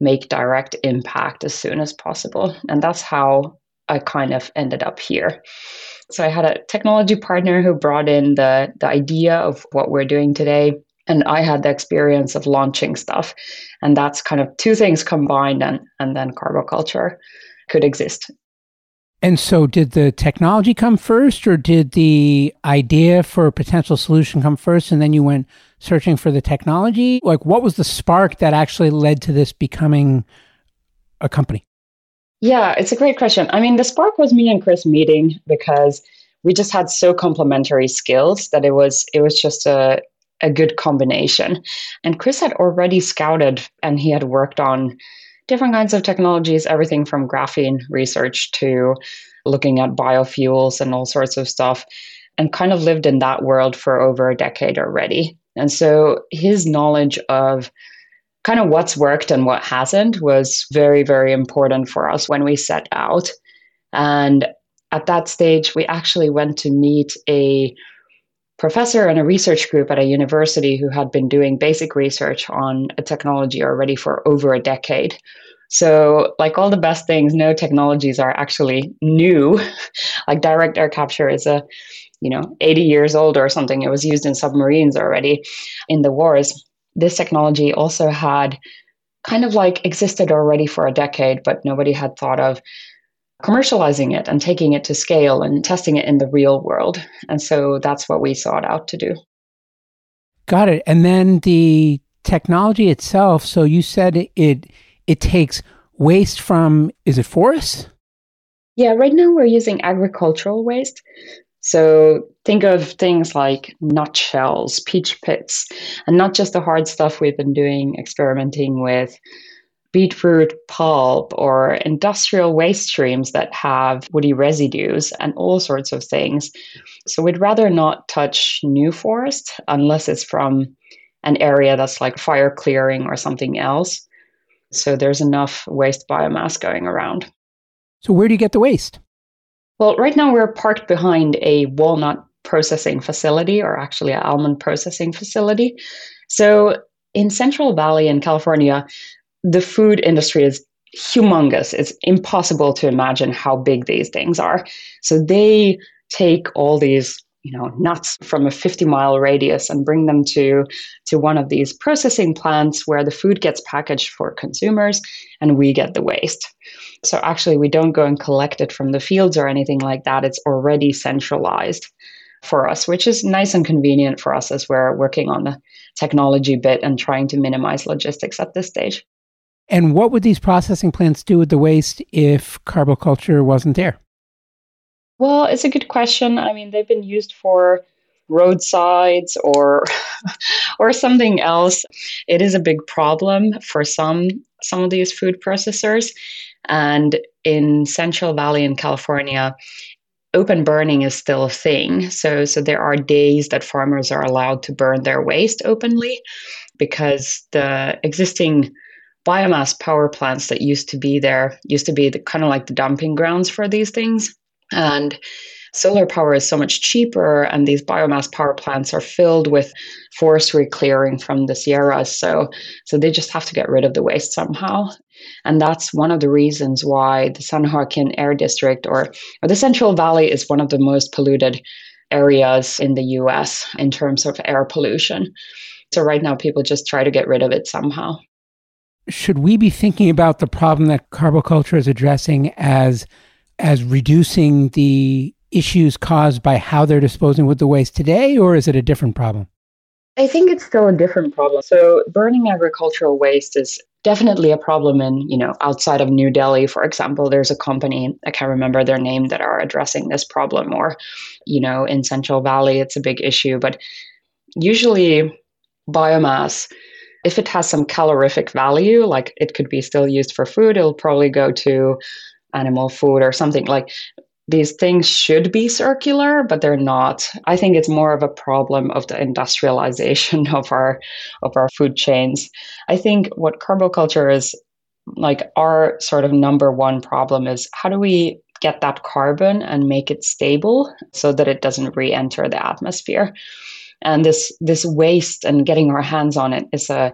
make 0.00 0.28
direct 0.28 0.76
impact 0.82 1.44
as 1.44 1.54
soon 1.54 1.80
as 1.80 1.92
possible. 1.92 2.54
And 2.68 2.82
that's 2.82 3.02
how 3.02 3.58
I 3.88 3.98
kind 3.98 4.32
of 4.32 4.50
ended 4.56 4.82
up 4.82 4.98
here. 4.98 5.42
So 6.10 6.24
I 6.24 6.28
had 6.28 6.44
a 6.44 6.58
technology 6.68 7.16
partner 7.16 7.62
who 7.62 7.74
brought 7.74 8.08
in 8.08 8.34
the, 8.36 8.72
the 8.78 8.86
idea 8.86 9.36
of 9.36 9.66
what 9.72 9.90
we're 9.90 10.04
doing 10.04 10.34
today. 10.34 10.74
And 11.08 11.24
I 11.24 11.40
had 11.40 11.62
the 11.62 11.70
experience 11.70 12.34
of 12.34 12.46
launching 12.46 12.96
stuff. 12.96 13.34
And 13.82 13.96
that's 13.96 14.22
kind 14.22 14.40
of 14.40 14.56
two 14.56 14.74
things 14.74 15.04
combined, 15.04 15.62
and, 15.62 15.80
and 16.00 16.16
then 16.16 16.32
carboculture 16.32 17.16
could 17.68 17.84
exist. 17.84 18.30
And 19.26 19.40
so, 19.40 19.66
did 19.66 19.90
the 19.90 20.12
technology 20.12 20.72
come 20.72 20.96
first, 20.96 21.48
or 21.48 21.56
did 21.56 21.90
the 21.92 22.54
idea 22.64 23.24
for 23.24 23.48
a 23.48 23.52
potential 23.52 23.96
solution 23.96 24.40
come 24.40 24.56
first, 24.56 24.92
and 24.92 25.02
then 25.02 25.12
you 25.12 25.24
went 25.24 25.48
searching 25.80 26.16
for 26.16 26.30
the 26.30 26.40
technology? 26.40 27.18
Like, 27.24 27.44
what 27.44 27.60
was 27.60 27.74
the 27.74 27.82
spark 27.82 28.38
that 28.38 28.54
actually 28.54 28.90
led 28.90 29.20
to 29.22 29.32
this 29.32 29.52
becoming 29.52 30.24
a 31.20 31.28
company? 31.28 31.66
Yeah, 32.40 32.76
it's 32.78 32.92
a 32.92 32.96
great 32.96 33.18
question. 33.18 33.48
I 33.50 33.58
mean, 33.58 33.74
the 33.74 33.82
spark 33.82 34.16
was 34.16 34.32
me 34.32 34.48
and 34.48 34.62
Chris 34.62 34.86
meeting 34.86 35.40
because 35.48 36.00
we 36.44 36.54
just 36.54 36.70
had 36.70 36.88
so 36.88 37.12
complementary 37.12 37.88
skills 37.88 38.50
that 38.50 38.64
it 38.64 38.76
was 38.76 39.04
it 39.12 39.22
was 39.22 39.42
just 39.42 39.66
a 39.66 40.00
a 40.40 40.52
good 40.52 40.76
combination. 40.76 41.64
And 42.04 42.20
Chris 42.20 42.38
had 42.38 42.52
already 42.52 43.00
scouted 43.00 43.60
and 43.82 43.98
he 43.98 44.08
had 44.08 44.22
worked 44.22 44.60
on 44.60 44.96
different 45.48 45.74
kinds 45.74 45.94
of 45.94 46.02
technologies, 46.02 46.66
everything 46.66 47.04
from 47.04 47.28
graphene 47.28 47.80
research 47.90 48.50
to 48.52 48.94
looking 49.44 49.78
at 49.80 49.90
biofuels 49.90 50.80
and 50.80 50.92
all 50.92 51.06
sorts 51.06 51.36
of 51.36 51.48
stuff, 51.48 51.84
and 52.38 52.52
kind 52.52 52.72
of 52.72 52.82
lived 52.82 53.06
in 53.06 53.20
that 53.20 53.42
world 53.42 53.76
for 53.76 54.00
over 54.00 54.28
a 54.28 54.36
decade 54.36 54.78
already. 54.78 55.36
And 55.56 55.72
so 55.72 56.22
his 56.30 56.66
knowledge 56.66 57.18
of 57.28 57.70
kind 58.44 58.60
of 58.60 58.68
what's 58.68 58.96
worked 58.96 59.30
and 59.30 59.46
what 59.46 59.62
hasn't 59.62 60.20
was 60.20 60.66
very, 60.72 61.02
very 61.02 61.32
important 61.32 61.88
for 61.88 62.08
us 62.08 62.28
when 62.28 62.44
we 62.44 62.56
set 62.56 62.88
out. 62.92 63.30
And 63.92 64.46
at 64.92 65.06
that 65.06 65.28
stage, 65.28 65.74
we 65.74 65.86
actually 65.86 66.30
went 66.30 66.56
to 66.58 66.70
meet 66.70 67.16
a 67.28 67.74
professor 68.58 69.06
and 69.06 69.18
a 69.18 69.24
research 69.24 69.70
group 69.70 69.90
at 69.90 69.98
a 69.98 70.04
university 70.04 70.76
who 70.76 70.88
had 70.88 71.10
been 71.10 71.28
doing 71.28 71.58
basic 71.58 71.94
research 71.94 72.48
on 72.50 72.88
a 72.96 73.02
technology 73.02 73.62
already 73.62 73.96
for 73.96 74.26
over 74.26 74.54
a 74.54 74.60
decade. 74.60 75.16
So, 75.68 76.34
like 76.38 76.58
all 76.58 76.70
the 76.70 76.76
best 76.76 77.06
things, 77.06 77.34
no 77.34 77.52
technologies 77.52 78.18
are 78.18 78.36
actually 78.36 78.94
new. 79.02 79.60
like 80.28 80.40
direct 80.40 80.78
air 80.78 80.88
capture 80.88 81.28
is 81.28 81.46
a, 81.46 81.62
you 82.20 82.30
know, 82.30 82.56
80 82.60 82.82
years 82.82 83.14
old 83.14 83.36
or 83.36 83.48
something. 83.48 83.82
It 83.82 83.90
was 83.90 84.04
used 84.04 84.24
in 84.24 84.34
submarines 84.34 84.96
already 84.96 85.42
in 85.88 86.02
the 86.02 86.12
wars. 86.12 86.64
This 86.94 87.16
technology 87.16 87.74
also 87.74 88.08
had 88.08 88.56
kind 89.26 89.44
of 89.44 89.54
like 89.54 89.84
existed 89.84 90.30
already 90.30 90.66
for 90.66 90.86
a 90.86 90.92
decade, 90.92 91.42
but 91.42 91.64
nobody 91.64 91.92
had 91.92 92.16
thought 92.16 92.40
of 92.40 92.62
commercializing 93.42 94.18
it 94.18 94.28
and 94.28 94.40
taking 94.40 94.72
it 94.72 94.84
to 94.84 94.94
scale 94.94 95.42
and 95.42 95.64
testing 95.64 95.96
it 95.96 96.06
in 96.06 96.18
the 96.18 96.28
real 96.28 96.62
world. 96.62 97.02
And 97.28 97.40
so 97.40 97.78
that's 97.78 98.08
what 98.08 98.20
we 98.20 98.34
sought 98.34 98.64
out 98.64 98.88
to 98.88 98.96
do. 98.96 99.14
Got 100.46 100.68
it. 100.68 100.82
And 100.86 101.04
then 101.04 101.40
the 101.40 102.00
technology 102.24 102.88
itself, 102.88 103.44
so 103.44 103.64
you 103.64 103.82
said 103.82 104.28
it 104.36 104.66
it 105.06 105.20
takes 105.20 105.62
waste 105.98 106.40
from 106.40 106.90
is 107.04 107.18
it 107.18 107.26
forests? 107.26 107.88
Yeah, 108.76 108.92
right 108.92 109.12
now 109.12 109.30
we're 109.30 109.44
using 109.46 109.82
agricultural 109.82 110.64
waste. 110.64 111.02
So 111.60 112.22
think 112.44 112.62
of 112.62 112.92
things 112.92 113.34
like 113.34 113.74
nutshells, 113.80 114.80
peach 114.80 115.20
pits, 115.22 115.66
and 116.06 116.16
not 116.16 116.34
just 116.34 116.52
the 116.52 116.60
hard 116.60 116.86
stuff 116.86 117.20
we've 117.20 117.36
been 117.36 117.54
doing 117.54 117.96
experimenting 117.98 118.82
with 118.82 119.18
beetroot 119.96 120.52
pulp 120.68 121.32
or 121.38 121.76
industrial 121.86 122.52
waste 122.52 122.86
streams 122.86 123.32
that 123.32 123.50
have 123.54 124.06
woody 124.12 124.34
residues 124.34 125.10
and 125.20 125.32
all 125.36 125.58
sorts 125.58 125.90
of 125.90 126.04
things. 126.04 126.50
So 127.06 127.22
we'd 127.22 127.40
rather 127.40 127.70
not 127.70 128.06
touch 128.06 128.60
new 128.62 128.92
forest 128.92 129.58
unless 129.68 130.06
it's 130.06 130.22
from 130.22 130.66
an 131.22 131.38
area 131.38 131.78
that's 131.78 131.98
like 131.98 132.18
fire 132.18 132.50
clearing 132.50 133.04
or 133.06 133.16
something 133.16 133.58
else. 133.58 134.06
So 134.70 134.96
there's 134.96 135.22
enough 135.22 135.66
waste 135.66 136.04
biomass 136.10 136.60
going 136.60 136.86
around. 136.86 137.32
So 138.00 138.12
where 138.12 138.28
do 138.28 138.34
you 138.34 138.38
get 138.38 138.52
the 138.52 138.60
waste? 138.60 139.00
Well, 139.78 139.96
right 139.96 140.14
now 140.14 140.30
we're 140.30 140.52
parked 140.52 140.88
behind 140.88 141.38
a 141.40 141.64
walnut 141.80 142.22
processing 142.42 143.00
facility 143.00 143.62
or 143.62 143.78
actually 143.78 144.12
an 144.12 144.20
almond 144.20 144.60
processing 144.60 145.14
facility. 145.14 145.74
So 146.28 146.82
in 147.14 147.30
Central 147.30 147.72
Valley 147.72 148.08
in 148.08 148.20
California, 148.20 148.86
the 149.48 149.60
food 149.60 150.00
industry 150.04 150.44
is 150.44 150.64
humongous. 150.96 151.72
It's 151.72 151.92
impossible 152.02 152.72
to 152.74 152.88
imagine 152.88 153.32
how 153.32 153.56
big 153.56 153.86
these 153.86 154.08
things 154.08 154.38
are. 154.38 154.66
So 155.02 155.22
they 155.22 155.78
take 156.10 156.48
all 156.54 156.78
these 156.78 157.22
you 157.42 157.56
know 157.56 157.66
nuts 157.78 158.18
from 158.22 158.44
a 158.44 158.50
50 158.50 158.86
mile 158.86 159.20
radius 159.20 159.70
and 159.70 159.84
bring 159.84 160.06
them 160.06 160.24
to 160.24 160.64
to 161.06 161.16
one 161.16 161.38
of 161.38 161.48
these 161.48 161.72
processing 161.72 162.34
plants 162.34 162.88
where 162.88 163.04
the 163.04 163.10
food 163.12 163.40
gets 163.40 163.62
packaged 163.66 164.08
for 164.10 164.34
consumers 164.34 165.00
and 165.40 165.56
we 165.56 165.72
get 165.72 165.94
the 165.94 166.02
waste 166.02 166.52
so 167.04 167.18
actually 167.22 167.56
we 167.56 167.68
don't 167.68 167.92
go 167.92 168.04
and 168.04 168.18
collect 168.18 168.60
it 168.60 168.72
from 168.72 168.90
the 168.90 168.98
fields 168.98 169.36
or 169.36 169.46
anything 169.46 169.78
like 169.78 170.02
that 170.02 170.24
it's 170.24 170.40
already 170.44 170.92
centralized 170.92 171.86
for 172.42 172.68
us 172.68 172.88
which 172.88 173.06
is 173.06 173.22
nice 173.22 173.54
and 173.54 173.64
convenient 173.64 174.18
for 174.18 174.34
us 174.34 174.50
as 174.50 174.68
we're 174.68 174.96
working 174.96 175.28
on 175.28 175.44
the 175.44 175.56
technology 175.96 176.56
bit 176.56 176.80
and 176.82 176.98
trying 176.98 177.28
to 177.28 177.38
minimize 177.38 177.86
logistics 177.86 178.40
at 178.40 178.54
this 178.54 178.66
stage 178.66 179.04
and 179.68 179.94
what 179.94 180.10
would 180.10 180.22
these 180.22 180.38
processing 180.38 180.92
plants 180.92 181.22
do 181.22 181.38
with 181.38 181.48
the 181.48 181.58
waste 181.58 182.02
if 182.12 182.62
carboculture 182.64 183.44
wasn't 183.44 183.76
there? 183.76 183.98
Well, 185.18 185.46
it's 185.46 185.64
a 185.64 185.70
good 185.70 185.88
question. 185.88 186.38
I 186.38 186.52
mean, 186.52 186.70
they've 186.70 186.86
been 186.86 187.02
used 187.02 187.32
for 187.32 187.80
roadsides 188.28 189.36
or 189.42 189.84
or 190.78 190.92
something 190.92 191.40
else. 191.40 191.84
It 192.28 192.42
is 192.42 192.54
a 192.54 192.60
big 192.60 192.86
problem 192.86 193.58
for 193.60 193.84
some 193.84 194.28
some 194.62 194.82
of 194.82 194.90
these 194.90 195.12
food 195.12 195.40
processors. 195.40 196.12
And 196.68 197.18
in 197.44 197.86
Central 197.86 198.34
Valley 198.34 198.64
in 198.64 198.76
California, 198.76 199.54
open 200.34 200.64
burning 200.64 201.02
is 201.02 201.14
still 201.14 201.44
a 201.44 201.50
thing. 201.50 202.10
So 202.10 202.44
so 202.44 202.60
there 202.60 202.80
are 202.80 202.96
days 202.96 203.48
that 203.48 203.64
farmers 203.64 204.12
are 204.12 204.24
allowed 204.24 204.62
to 204.64 204.72
burn 204.72 205.02
their 205.02 205.22
waste 205.22 205.62
openly 205.64 206.20
because 206.78 207.42
the 207.52 207.98
existing 208.02 208.72
biomass 209.26 209.78
power 209.80 210.08
plants 210.08 210.46
that 210.46 210.62
used 210.62 210.88
to 210.88 210.96
be 210.96 211.18
there 211.18 211.58
used 211.64 211.86
to 211.86 211.92
be 211.92 212.08
the 212.08 212.20
kind 212.20 212.44
of 212.44 212.50
like 212.50 212.66
the 212.66 212.74
dumping 212.74 213.14
grounds 213.14 213.50
for 213.50 213.68
these 213.68 213.90
things. 213.90 214.34
And 214.72 215.18
solar 215.74 216.06
power 216.06 216.32
is 216.34 216.48
so 216.48 216.56
much 216.56 216.80
cheaper 216.80 217.42
and 217.42 217.66
these 217.66 217.82
biomass 217.82 218.30
power 218.32 218.54
plants 218.54 218.94
are 218.94 219.00
filled 219.00 219.48
with 219.48 219.72
forestry 220.18 220.66
clearing 220.66 221.18
from 221.18 221.46
the 221.46 221.54
sierras. 221.54 222.16
So 222.16 222.48
so 222.86 222.96
they 222.96 223.10
just 223.10 223.30
have 223.30 223.44
to 223.46 223.54
get 223.54 223.68
rid 223.68 223.84
of 223.84 223.94
the 223.94 224.02
waste 224.02 224.32
somehow. 224.32 224.88
And 225.44 225.60
that's 225.60 225.92
one 225.92 226.10
of 226.10 226.20
the 226.20 226.30
reasons 226.30 226.84
why 226.84 227.30
the 227.30 227.42
san 227.42 227.70
joaquin 227.70 228.12
air 228.18 228.34
district 228.34 228.86
or, 228.86 229.12
or 229.42 229.48
the 229.48 229.56
central 229.56 229.94
valley 229.94 230.30
is 230.30 230.48
one 230.48 230.60
of 230.60 230.70
the 230.70 230.78
most 230.78 231.12
polluted 231.12 231.60
areas 232.12 232.78
in 232.78 232.94
the 232.94 233.02
us 233.02 233.66
in 233.78 233.90
terms 233.90 234.24
of 234.24 234.40
air 234.44 234.64
pollution. 234.64 235.32
So 235.92 236.02
right 236.02 236.22
now 236.22 236.36
people 236.36 236.62
just 236.62 236.86
try 236.86 237.02
to 237.02 237.10
get 237.10 237.26
rid 237.26 237.42
of 237.42 237.50
it 237.50 237.66
somehow 237.66 238.18
should 239.08 239.38
we 239.38 239.56
be 239.56 239.70
thinking 239.70 240.10
about 240.10 240.38
the 240.38 240.46
problem 240.46 240.88
that 240.88 241.10
carboculture 241.10 241.78
is 241.78 241.88
addressing 241.88 242.52
as 242.54 243.06
as 243.58 243.82
reducing 243.82 244.68
the 244.70 245.34
issues 245.50 245.96
caused 245.96 246.42
by 246.42 246.58
how 246.58 246.84
they're 246.84 247.00
disposing 247.00 247.46
with 247.46 247.58
the 247.58 247.66
waste 247.66 247.96
today, 247.96 248.36
or 248.36 248.54
is 248.54 248.68
it 248.68 248.76
a 248.76 248.82
different 248.82 249.14
problem? 249.14 249.46
I 250.18 250.26
think 250.26 250.50
it's 250.50 250.64
still 250.64 250.88
a 250.88 250.92
different 250.92 251.34
problem. 251.34 251.62
So 251.62 252.02
burning 252.10 252.48
agricultural 252.48 253.18
waste 253.18 253.56
is 253.56 253.80
definitely 254.02 254.50
a 254.50 254.56
problem 254.56 255.00
in, 255.00 255.28
you 255.28 255.36
know, 255.36 255.52
outside 255.60 256.00
of 256.00 256.08
New 256.08 256.30
Delhi, 256.30 256.66
for 256.66 256.84
example, 256.84 257.28
there's 257.28 257.50
a 257.50 257.56
company, 257.56 258.16
I 258.26 258.30
can't 258.30 258.48
remember 258.48 258.84
their 258.84 258.98
name, 258.98 259.26
that 259.28 259.40
are 259.40 259.58
addressing 259.60 260.08
this 260.08 260.24
problem. 260.24 260.72
Or, 260.72 260.96
you 261.44 261.60
know, 261.60 261.84
in 261.84 262.04
Central 262.04 262.40
Valley, 262.40 262.80
it's 262.80 262.96
a 262.96 263.00
big 263.00 263.20
issue. 263.20 263.58
But 263.58 263.78
usually 264.54 265.38
biomass 265.88 266.70
if 267.26 267.40
it 267.40 267.48
has 267.48 267.68
some 267.68 267.84
calorific 267.84 268.52
value, 268.52 269.04
like 269.04 269.32
it 269.36 269.52
could 269.52 269.68
be 269.68 269.82
still 269.82 270.06
used 270.06 270.32
for 270.32 270.46
food, 270.46 270.76
it'll 270.76 270.94
probably 270.94 271.28
go 271.28 271.50
to 271.50 271.98
animal 272.54 272.88
food 272.88 273.20
or 273.20 273.32
something 273.32 273.66
like 273.66 273.90
these 274.46 274.70
things 274.70 275.08
should 275.08 275.50
be 275.50 275.68
circular, 275.68 276.44
but 276.44 276.60
they're 276.60 276.76
not. 276.76 277.28
I 277.46 277.56
think 277.56 277.74
it's 277.74 277.88
more 277.88 278.12
of 278.12 278.22
a 278.22 278.28
problem 278.28 278.92
of 278.92 279.08
the 279.08 279.20
industrialization 279.20 280.46
of 280.54 280.70
our 280.70 281.00
of 281.42 281.50
our 281.56 281.68
food 281.70 281.96
chains. 281.96 282.48
I 282.88 282.96
think 282.96 283.28
what 283.34 283.58
carboculture 283.58 284.32
is 284.32 284.54
like 285.16 285.50
our 285.56 285.96
sort 285.98 286.24
of 286.24 286.32
number 286.32 286.70
one 286.70 287.00
problem 287.00 287.48
is 287.48 287.68
how 287.74 287.88
do 287.88 287.98
we 287.98 288.38
get 288.60 288.80
that 288.82 289.02
carbon 289.02 289.62
and 289.62 289.88
make 289.88 290.12
it 290.12 290.22
stable 290.22 290.94
so 291.12 291.32
that 291.32 291.48
it 291.48 291.60
doesn't 291.60 291.96
re-enter 291.96 292.48
the 292.48 292.64
atmosphere 292.64 293.34
and 294.02 294.24
this 294.24 294.52
this 294.60 294.84
waste 294.84 295.44
and 295.44 295.66
getting 295.66 295.90
our 295.90 296.02
hands 296.02 296.36
on 296.36 296.52
it 296.52 296.66
is 296.72 296.90
a 296.90 297.12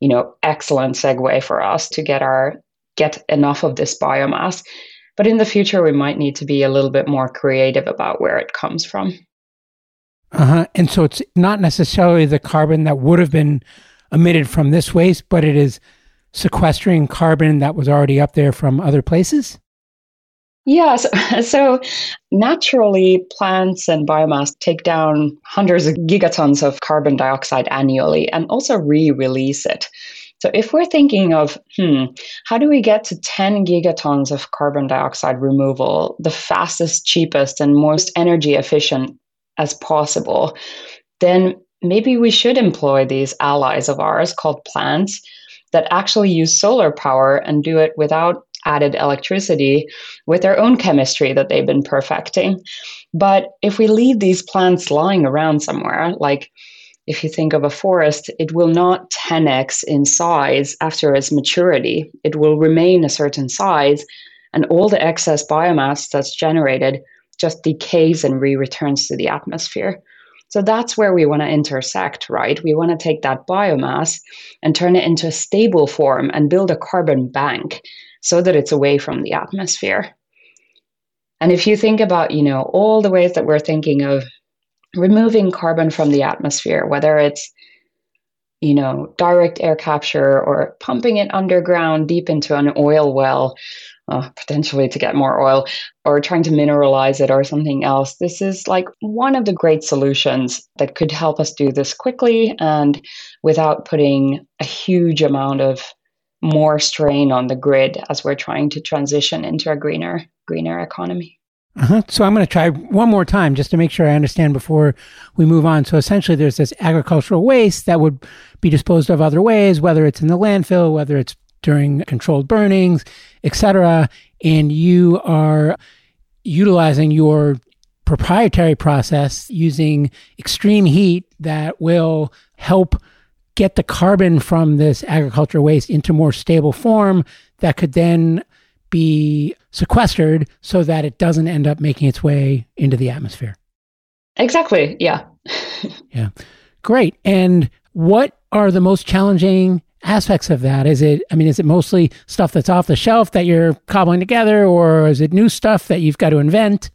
you 0.00 0.08
know 0.08 0.34
excellent 0.42 0.94
segue 0.94 1.42
for 1.42 1.62
us 1.62 1.88
to 1.90 2.02
get 2.02 2.22
our 2.22 2.54
get 2.96 3.24
enough 3.28 3.62
of 3.64 3.76
this 3.76 3.98
biomass. 3.98 4.62
But 5.16 5.26
in 5.26 5.38
the 5.38 5.44
future 5.44 5.82
we 5.82 5.92
might 5.92 6.18
need 6.18 6.36
to 6.36 6.44
be 6.44 6.62
a 6.62 6.68
little 6.68 6.90
bit 6.90 7.08
more 7.08 7.28
creative 7.28 7.86
about 7.86 8.20
where 8.20 8.38
it 8.38 8.52
comes 8.52 8.84
from. 8.84 9.18
Uh-huh. 10.32 10.66
And 10.74 10.90
so 10.90 11.04
it's 11.04 11.20
not 11.36 11.60
necessarily 11.60 12.24
the 12.24 12.38
carbon 12.38 12.84
that 12.84 12.98
would 12.98 13.18
have 13.18 13.30
been 13.30 13.62
emitted 14.10 14.48
from 14.48 14.70
this 14.70 14.94
waste 14.94 15.24
but 15.28 15.44
it 15.44 15.56
is 15.56 15.80
sequestering 16.32 17.06
carbon 17.06 17.58
that 17.58 17.74
was 17.74 17.88
already 17.88 18.20
up 18.20 18.34
there 18.34 18.52
from 18.52 18.80
other 18.80 19.02
places 19.02 19.58
yeah, 20.64 20.96
so, 20.96 21.08
so, 21.42 21.80
naturally, 22.30 23.24
plants 23.36 23.88
and 23.88 24.06
biomass 24.06 24.56
take 24.60 24.82
down 24.82 25.36
hundreds 25.44 25.86
of 25.86 25.94
gigatons 25.96 26.62
of 26.62 26.80
carbon 26.80 27.16
dioxide 27.16 27.68
annually 27.68 28.30
and 28.32 28.46
also 28.48 28.76
re 28.76 29.10
release 29.10 29.66
it. 29.66 29.88
So, 30.38 30.50
if 30.54 30.72
we're 30.72 30.86
thinking 30.86 31.34
of, 31.34 31.58
hmm, 31.76 32.04
how 32.46 32.58
do 32.58 32.68
we 32.68 32.80
get 32.80 33.04
to 33.04 33.20
10 33.20 33.64
gigatons 33.64 34.30
of 34.30 34.50
carbon 34.52 34.86
dioxide 34.86 35.40
removal, 35.40 36.16
the 36.18 36.30
fastest, 36.30 37.06
cheapest, 37.06 37.60
and 37.60 37.74
most 37.74 38.12
energy 38.16 38.54
efficient 38.54 39.16
as 39.58 39.74
possible, 39.74 40.56
then 41.20 41.54
maybe 41.82 42.16
we 42.16 42.30
should 42.30 42.56
employ 42.56 43.04
these 43.04 43.34
allies 43.40 43.88
of 43.88 43.98
ours 43.98 44.32
called 44.32 44.64
plants 44.64 45.20
that 45.72 45.88
actually 45.90 46.30
use 46.30 46.58
solar 46.58 46.92
power 46.92 47.36
and 47.36 47.64
do 47.64 47.78
it 47.78 47.92
without 47.96 48.46
added 48.64 48.94
electricity 48.94 49.86
with 50.26 50.42
their 50.42 50.58
own 50.58 50.76
chemistry 50.76 51.32
that 51.32 51.48
they've 51.48 51.66
been 51.66 51.82
perfecting. 51.82 52.62
But 53.14 53.48
if 53.62 53.78
we 53.78 53.86
leave 53.86 54.20
these 54.20 54.42
plants 54.42 54.90
lying 54.90 55.26
around 55.26 55.60
somewhere, 55.60 56.14
like 56.18 56.50
if 57.06 57.24
you 57.24 57.30
think 57.30 57.52
of 57.52 57.64
a 57.64 57.70
forest, 57.70 58.30
it 58.38 58.52
will 58.52 58.68
not 58.68 59.10
10x 59.10 59.82
in 59.84 60.04
size 60.04 60.76
after 60.80 61.14
its 61.14 61.32
maturity. 61.32 62.10
It 62.24 62.36
will 62.36 62.56
remain 62.58 63.04
a 63.04 63.08
certain 63.08 63.48
size 63.48 64.04
And 64.52 64.66
all 64.66 64.88
the 64.88 65.02
excess 65.02 65.46
biomass 65.46 66.08
that's 66.10 66.34
generated 66.34 67.00
just 67.38 67.62
decays 67.62 68.24
and 68.24 68.40
re 68.40 68.56
returns 68.56 69.08
to 69.08 69.16
the 69.16 69.28
atmosphere. 69.28 70.00
So 70.48 70.60
that's 70.60 70.98
where 70.98 71.14
we 71.14 71.24
want 71.24 71.40
to 71.40 71.48
intersect, 71.48 72.28
right? 72.28 72.62
We 72.62 72.74
want 72.74 72.90
to 72.90 73.02
take 73.02 73.22
that 73.22 73.46
biomass 73.46 74.20
and 74.62 74.76
turn 74.76 74.96
it 74.96 75.04
into 75.04 75.28
a 75.28 75.32
stable 75.32 75.86
form 75.86 76.30
and 76.34 76.50
build 76.50 76.70
a 76.70 76.76
carbon 76.76 77.28
bank 77.30 77.80
so 78.22 78.40
that 78.40 78.56
it's 78.56 78.72
away 78.72 78.96
from 78.96 79.22
the 79.22 79.32
atmosphere. 79.32 80.16
And 81.40 81.52
if 81.52 81.66
you 81.66 81.76
think 81.76 82.00
about, 82.00 82.30
you 82.30 82.42
know, 82.42 82.62
all 82.62 83.02
the 83.02 83.10
ways 83.10 83.34
that 83.34 83.46
we're 83.46 83.58
thinking 83.58 84.02
of 84.02 84.24
removing 84.96 85.50
carbon 85.50 85.90
from 85.90 86.10
the 86.10 86.22
atmosphere, 86.22 86.86
whether 86.86 87.18
it's 87.18 87.52
you 88.62 88.74
know, 88.74 89.12
direct 89.18 89.60
air 89.60 89.74
capture 89.74 90.40
or 90.40 90.76
pumping 90.78 91.16
it 91.16 91.34
underground 91.34 92.06
deep 92.06 92.30
into 92.30 92.56
an 92.56 92.72
oil 92.76 93.12
well 93.12 93.56
uh, 94.08 94.30
potentially 94.30 94.88
to 94.88 95.00
get 95.00 95.16
more 95.16 95.40
oil 95.40 95.66
or 96.04 96.20
trying 96.20 96.44
to 96.44 96.50
mineralize 96.50 97.20
it 97.20 97.30
or 97.30 97.42
something 97.42 97.82
else. 97.82 98.16
This 98.16 98.40
is 98.40 98.68
like 98.68 98.86
one 99.00 99.34
of 99.34 99.46
the 99.46 99.52
great 99.52 99.82
solutions 99.82 100.68
that 100.78 100.94
could 100.94 101.10
help 101.10 101.40
us 101.40 101.52
do 101.52 101.72
this 101.72 101.92
quickly 101.92 102.54
and 102.60 103.04
without 103.42 103.84
putting 103.84 104.46
a 104.60 104.64
huge 104.64 105.22
amount 105.22 105.60
of 105.60 105.82
more 106.42 106.78
strain 106.78 107.32
on 107.32 107.46
the 107.46 107.56
grid 107.56 108.02
as 108.10 108.24
we're 108.24 108.34
trying 108.34 108.68
to 108.70 108.80
transition 108.80 109.44
into 109.44 109.70
a 109.70 109.76
greener 109.76 110.24
greener 110.46 110.80
economy. 110.80 111.38
Uh-huh. 111.76 112.02
So 112.08 112.24
I'm 112.24 112.34
going 112.34 112.44
to 112.44 112.50
try 112.50 112.68
one 112.68 113.08
more 113.08 113.24
time 113.24 113.54
just 113.54 113.70
to 113.70 113.78
make 113.78 113.90
sure 113.90 114.06
I 114.06 114.14
understand 114.14 114.52
before 114.52 114.94
we 115.36 115.46
move 115.46 115.64
on. 115.64 115.86
So 115.86 115.96
essentially, 115.96 116.36
there's 116.36 116.58
this 116.58 116.74
agricultural 116.80 117.44
waste 117.44 117.86
that 117.86 118.00
would 118.00 118.26
be 118.60 118.68
disposed 118.68 119.08
of 119.08 119.22
other 119.22 119.40
ways, 119.40 119.80
whether 119.80 120.04
it's 120.04 120.20
in 120.20 120.28
the 120.28 120.36
landfill, 120.36 120.92
whether 120.92 121.16
it's 121.16 121.34
during 121.62 122.02
controlled 122.04 122.46
burnings, 122.46 123.04
etc. 123.42 124.10
And 124.44 124.70
you 124.70 125.20
are 125.22 125.76
utilizing 126.44 127.10
your 127.10 127.56
proprietary 128.04 128.74
process 128.74 129.48
using 129.48 130.10
extreme 130.38 130.84
heat 130.84 131.24
that 131.40 131.80
will 131.80 132.32
help 132.56 132.96
get 133.54 133.76
the 133.76 133.82
carbon 133.82 134.40
from 134.40 134.76
this 134.76 135.04
agricultural 135.04 135.64
waste 135.64 135.90
into 135.90 136.12
more 136.12 136.32
stable 136.32 136.72
form 136.72 137.24
that 137.58 137.76
could 137.76 137.92
then 137.92 138.44
be 138.90 139.54
sequestered 139.70 140.48
so 140.60 140.82
that 140.84 141.04
it 141.04 141.18
doesn't 141.18 141.48
end 141.48 141.66
up 141.66 141.80
making 141.80 142.08
its 142.08 142.22
way 142.22 142.66
into 142.76 142.96
the 142.96 143.10
atmosphere. 143.10 143.56
Exactly. 144.36 144.96
Yeah. 145.00 145.24
yeah. 146.10 146.28
Great. 146.82 147.16
And 147.24 147.70
what 147.92 148.38
are 148.52 148.70
the 148.70 148.80
most 148.80 149.06
challenging 149.06 149.82
aspects 150.04 150.50
of 150.50 150.60
that? 150.60 150.86
Is 150.86 151.02
it, 151.02 151.22
I 151.30 151.36
mean, 151.36 151.48
is 151.48 151.58
it 151.58 151.66
mostly 151.66 152.10
stuff 152.26 152.52
that's 152.52 152.68
off 152.68 152.86
the 152.86 152.96
shelf 152.96 153.32
that 153.32 153.46
you're 153.46 153.74
cobbling 153.86 154.20
together, 154.20 154.64
or 154.64 155.08
is 155.08 155.20
it 155.20 155.32
new 155.32 155.48
stuff 155.48 155.88
that 155.88 156.00
you've 156.00 156.18
got 156.18 156.30
to 156.30 156.38
invent? 156.38 156.90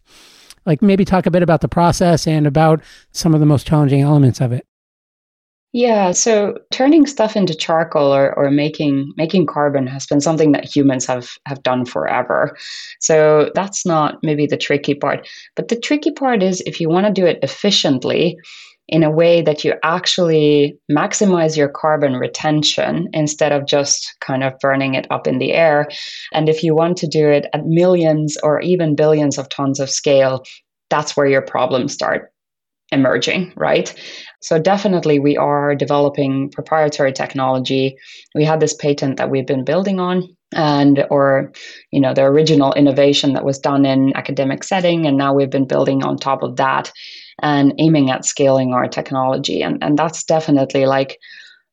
Like 0.66 0.82
maybe 0.82 1.06
talk 1.06 1.26
a 1.26 1.32
bit 1.32 1.44
about 1.44 1.62
the 1.62 1.70
process 1.70 2.28
and 2.28 2.46
about 2.46 2.84
some 3.12 3.34
of 3.34 3.40
the 3.40 3.46
most 3.46 3.66
challenging 3.66 4.02
elements 4.02 4.42
of 4.42 4.52
it. 4.52 4.68
Yeah, 5.78 6.12
so 6.12 6.58
turning 6.72 7.06
stuff 7.06 7.36
into 7.36 7.54
charcoal 7.54 8.12
or, 8.12 8.34
or 8.34 8.50
making 8.50 9.14
making 9.16 9.46
carbon 9.46 9.86
has 9.86 10.08
been 10.08 10.22
something 10.22 10.52
that 10.54 10.66
humans 10.66 11.06
have 11.06 11.38
have 11.46 11.62
done 11.62 11.86
forever. 11.86 12.58
So 13.00 13.52
that's 13.54 13.86
not 13.86 14.18
maybe 14.24 14.48
the 14.48 14.58
tricky 14.58 14.96
part. 14.96 15.28
But 15.56 15.68
the 15.68 15.80
tricky 15.80 16.10
part 16.10 16.42
is 16.42 16.62
if 16.62 16.82
you 16.82 16.90
want 16.90 17.06
to 17.06 17.14
do 17.14 17.28
it 17.28 17.38
efficiently, 17.44 18.40
in 18.88 19.04
a 19.04 19.12
way 19.12 19.44
that 19.44 19.64
you 19.64 19.76
actually 19.84 20.76
maximize 20.92 21.56
your 21.56 21.70
carbon 21.70 22.16
retention 22.16 23.08
instead 23.14 23.52
of 23.52 23.68
just 23.68 24.16
kind 24.20 24.44
of 24.44 24.58
burning 24.58 24.96
it 24.96 25.06
up 25.12 25.28
in 25.28 25.38
the 25.38 25.54
air. 25.54 25.88
And 26.34 26.50
if 26.50 26.64
you 26.64 26.74
want 26.74 26.98
to 26.98 27.08
do 27.08 27.30
it 27.30 27.46
at 27.54 27.68
millions 27.68 28.36
or 28.42 28.62
even 28.62 28.96
billions 28.96 29.38
of 29.38 29.48
tons 29.50 29.80
of 29.80 29.92
scale, 29.92 30.44
that's 30.90 31.16
where 31.16 31.28
your 31.28 31.44
problems 31.44 31.94
start 31.94 32.32
emerging, 32.92 33.54
right? 33.56 33.94
So 34.42 34.60
definitely 34.60 35.20
we 35.20 35.36
are 35.38 35.76
developing 35.76 36.50
proprietary 36.52 37.12
technology. 37.12 37.98
We 38.36 38.46
had 38.46 38.60
this 38.60 38.74
patent 38.74 39.18
that 39.18 39.30
we've 39.30 39.48
been 39.48 39.66
building 39.66 40.00
on 40.00 40.24
and 40.54 41.06
or 41.10 41.52
you 41.92 42.00
know 42.00 42.14
the 42.14 42.24
original 42.24 42.72
innovation 42.74 43.34
that 43.34 43.44
was 43.44 43.60
done 43.60 43.86
in 43.86 44.16
academic 44.16 44.64
setting 44.64 45.06
and 45.06 45.18
now 45.18 45.34
we've 45.34 45.50
been 45.50 45.68
building 45.68 46.06
on 46.06 46.16
top 46.16 46.42
of 46.42 46.56
that 46.56 46.90
and 47.42 47.74
aiming 47.78 48.10
at 48.10 48.26
scaling 48.26 48.74
our 48.74 48.88
technology. 48.88 49.62
And, 49.62 49.84
and 49.84 49.98
that's 49.98 50.24
definitely 50.24 50.86
like 50.86 51.20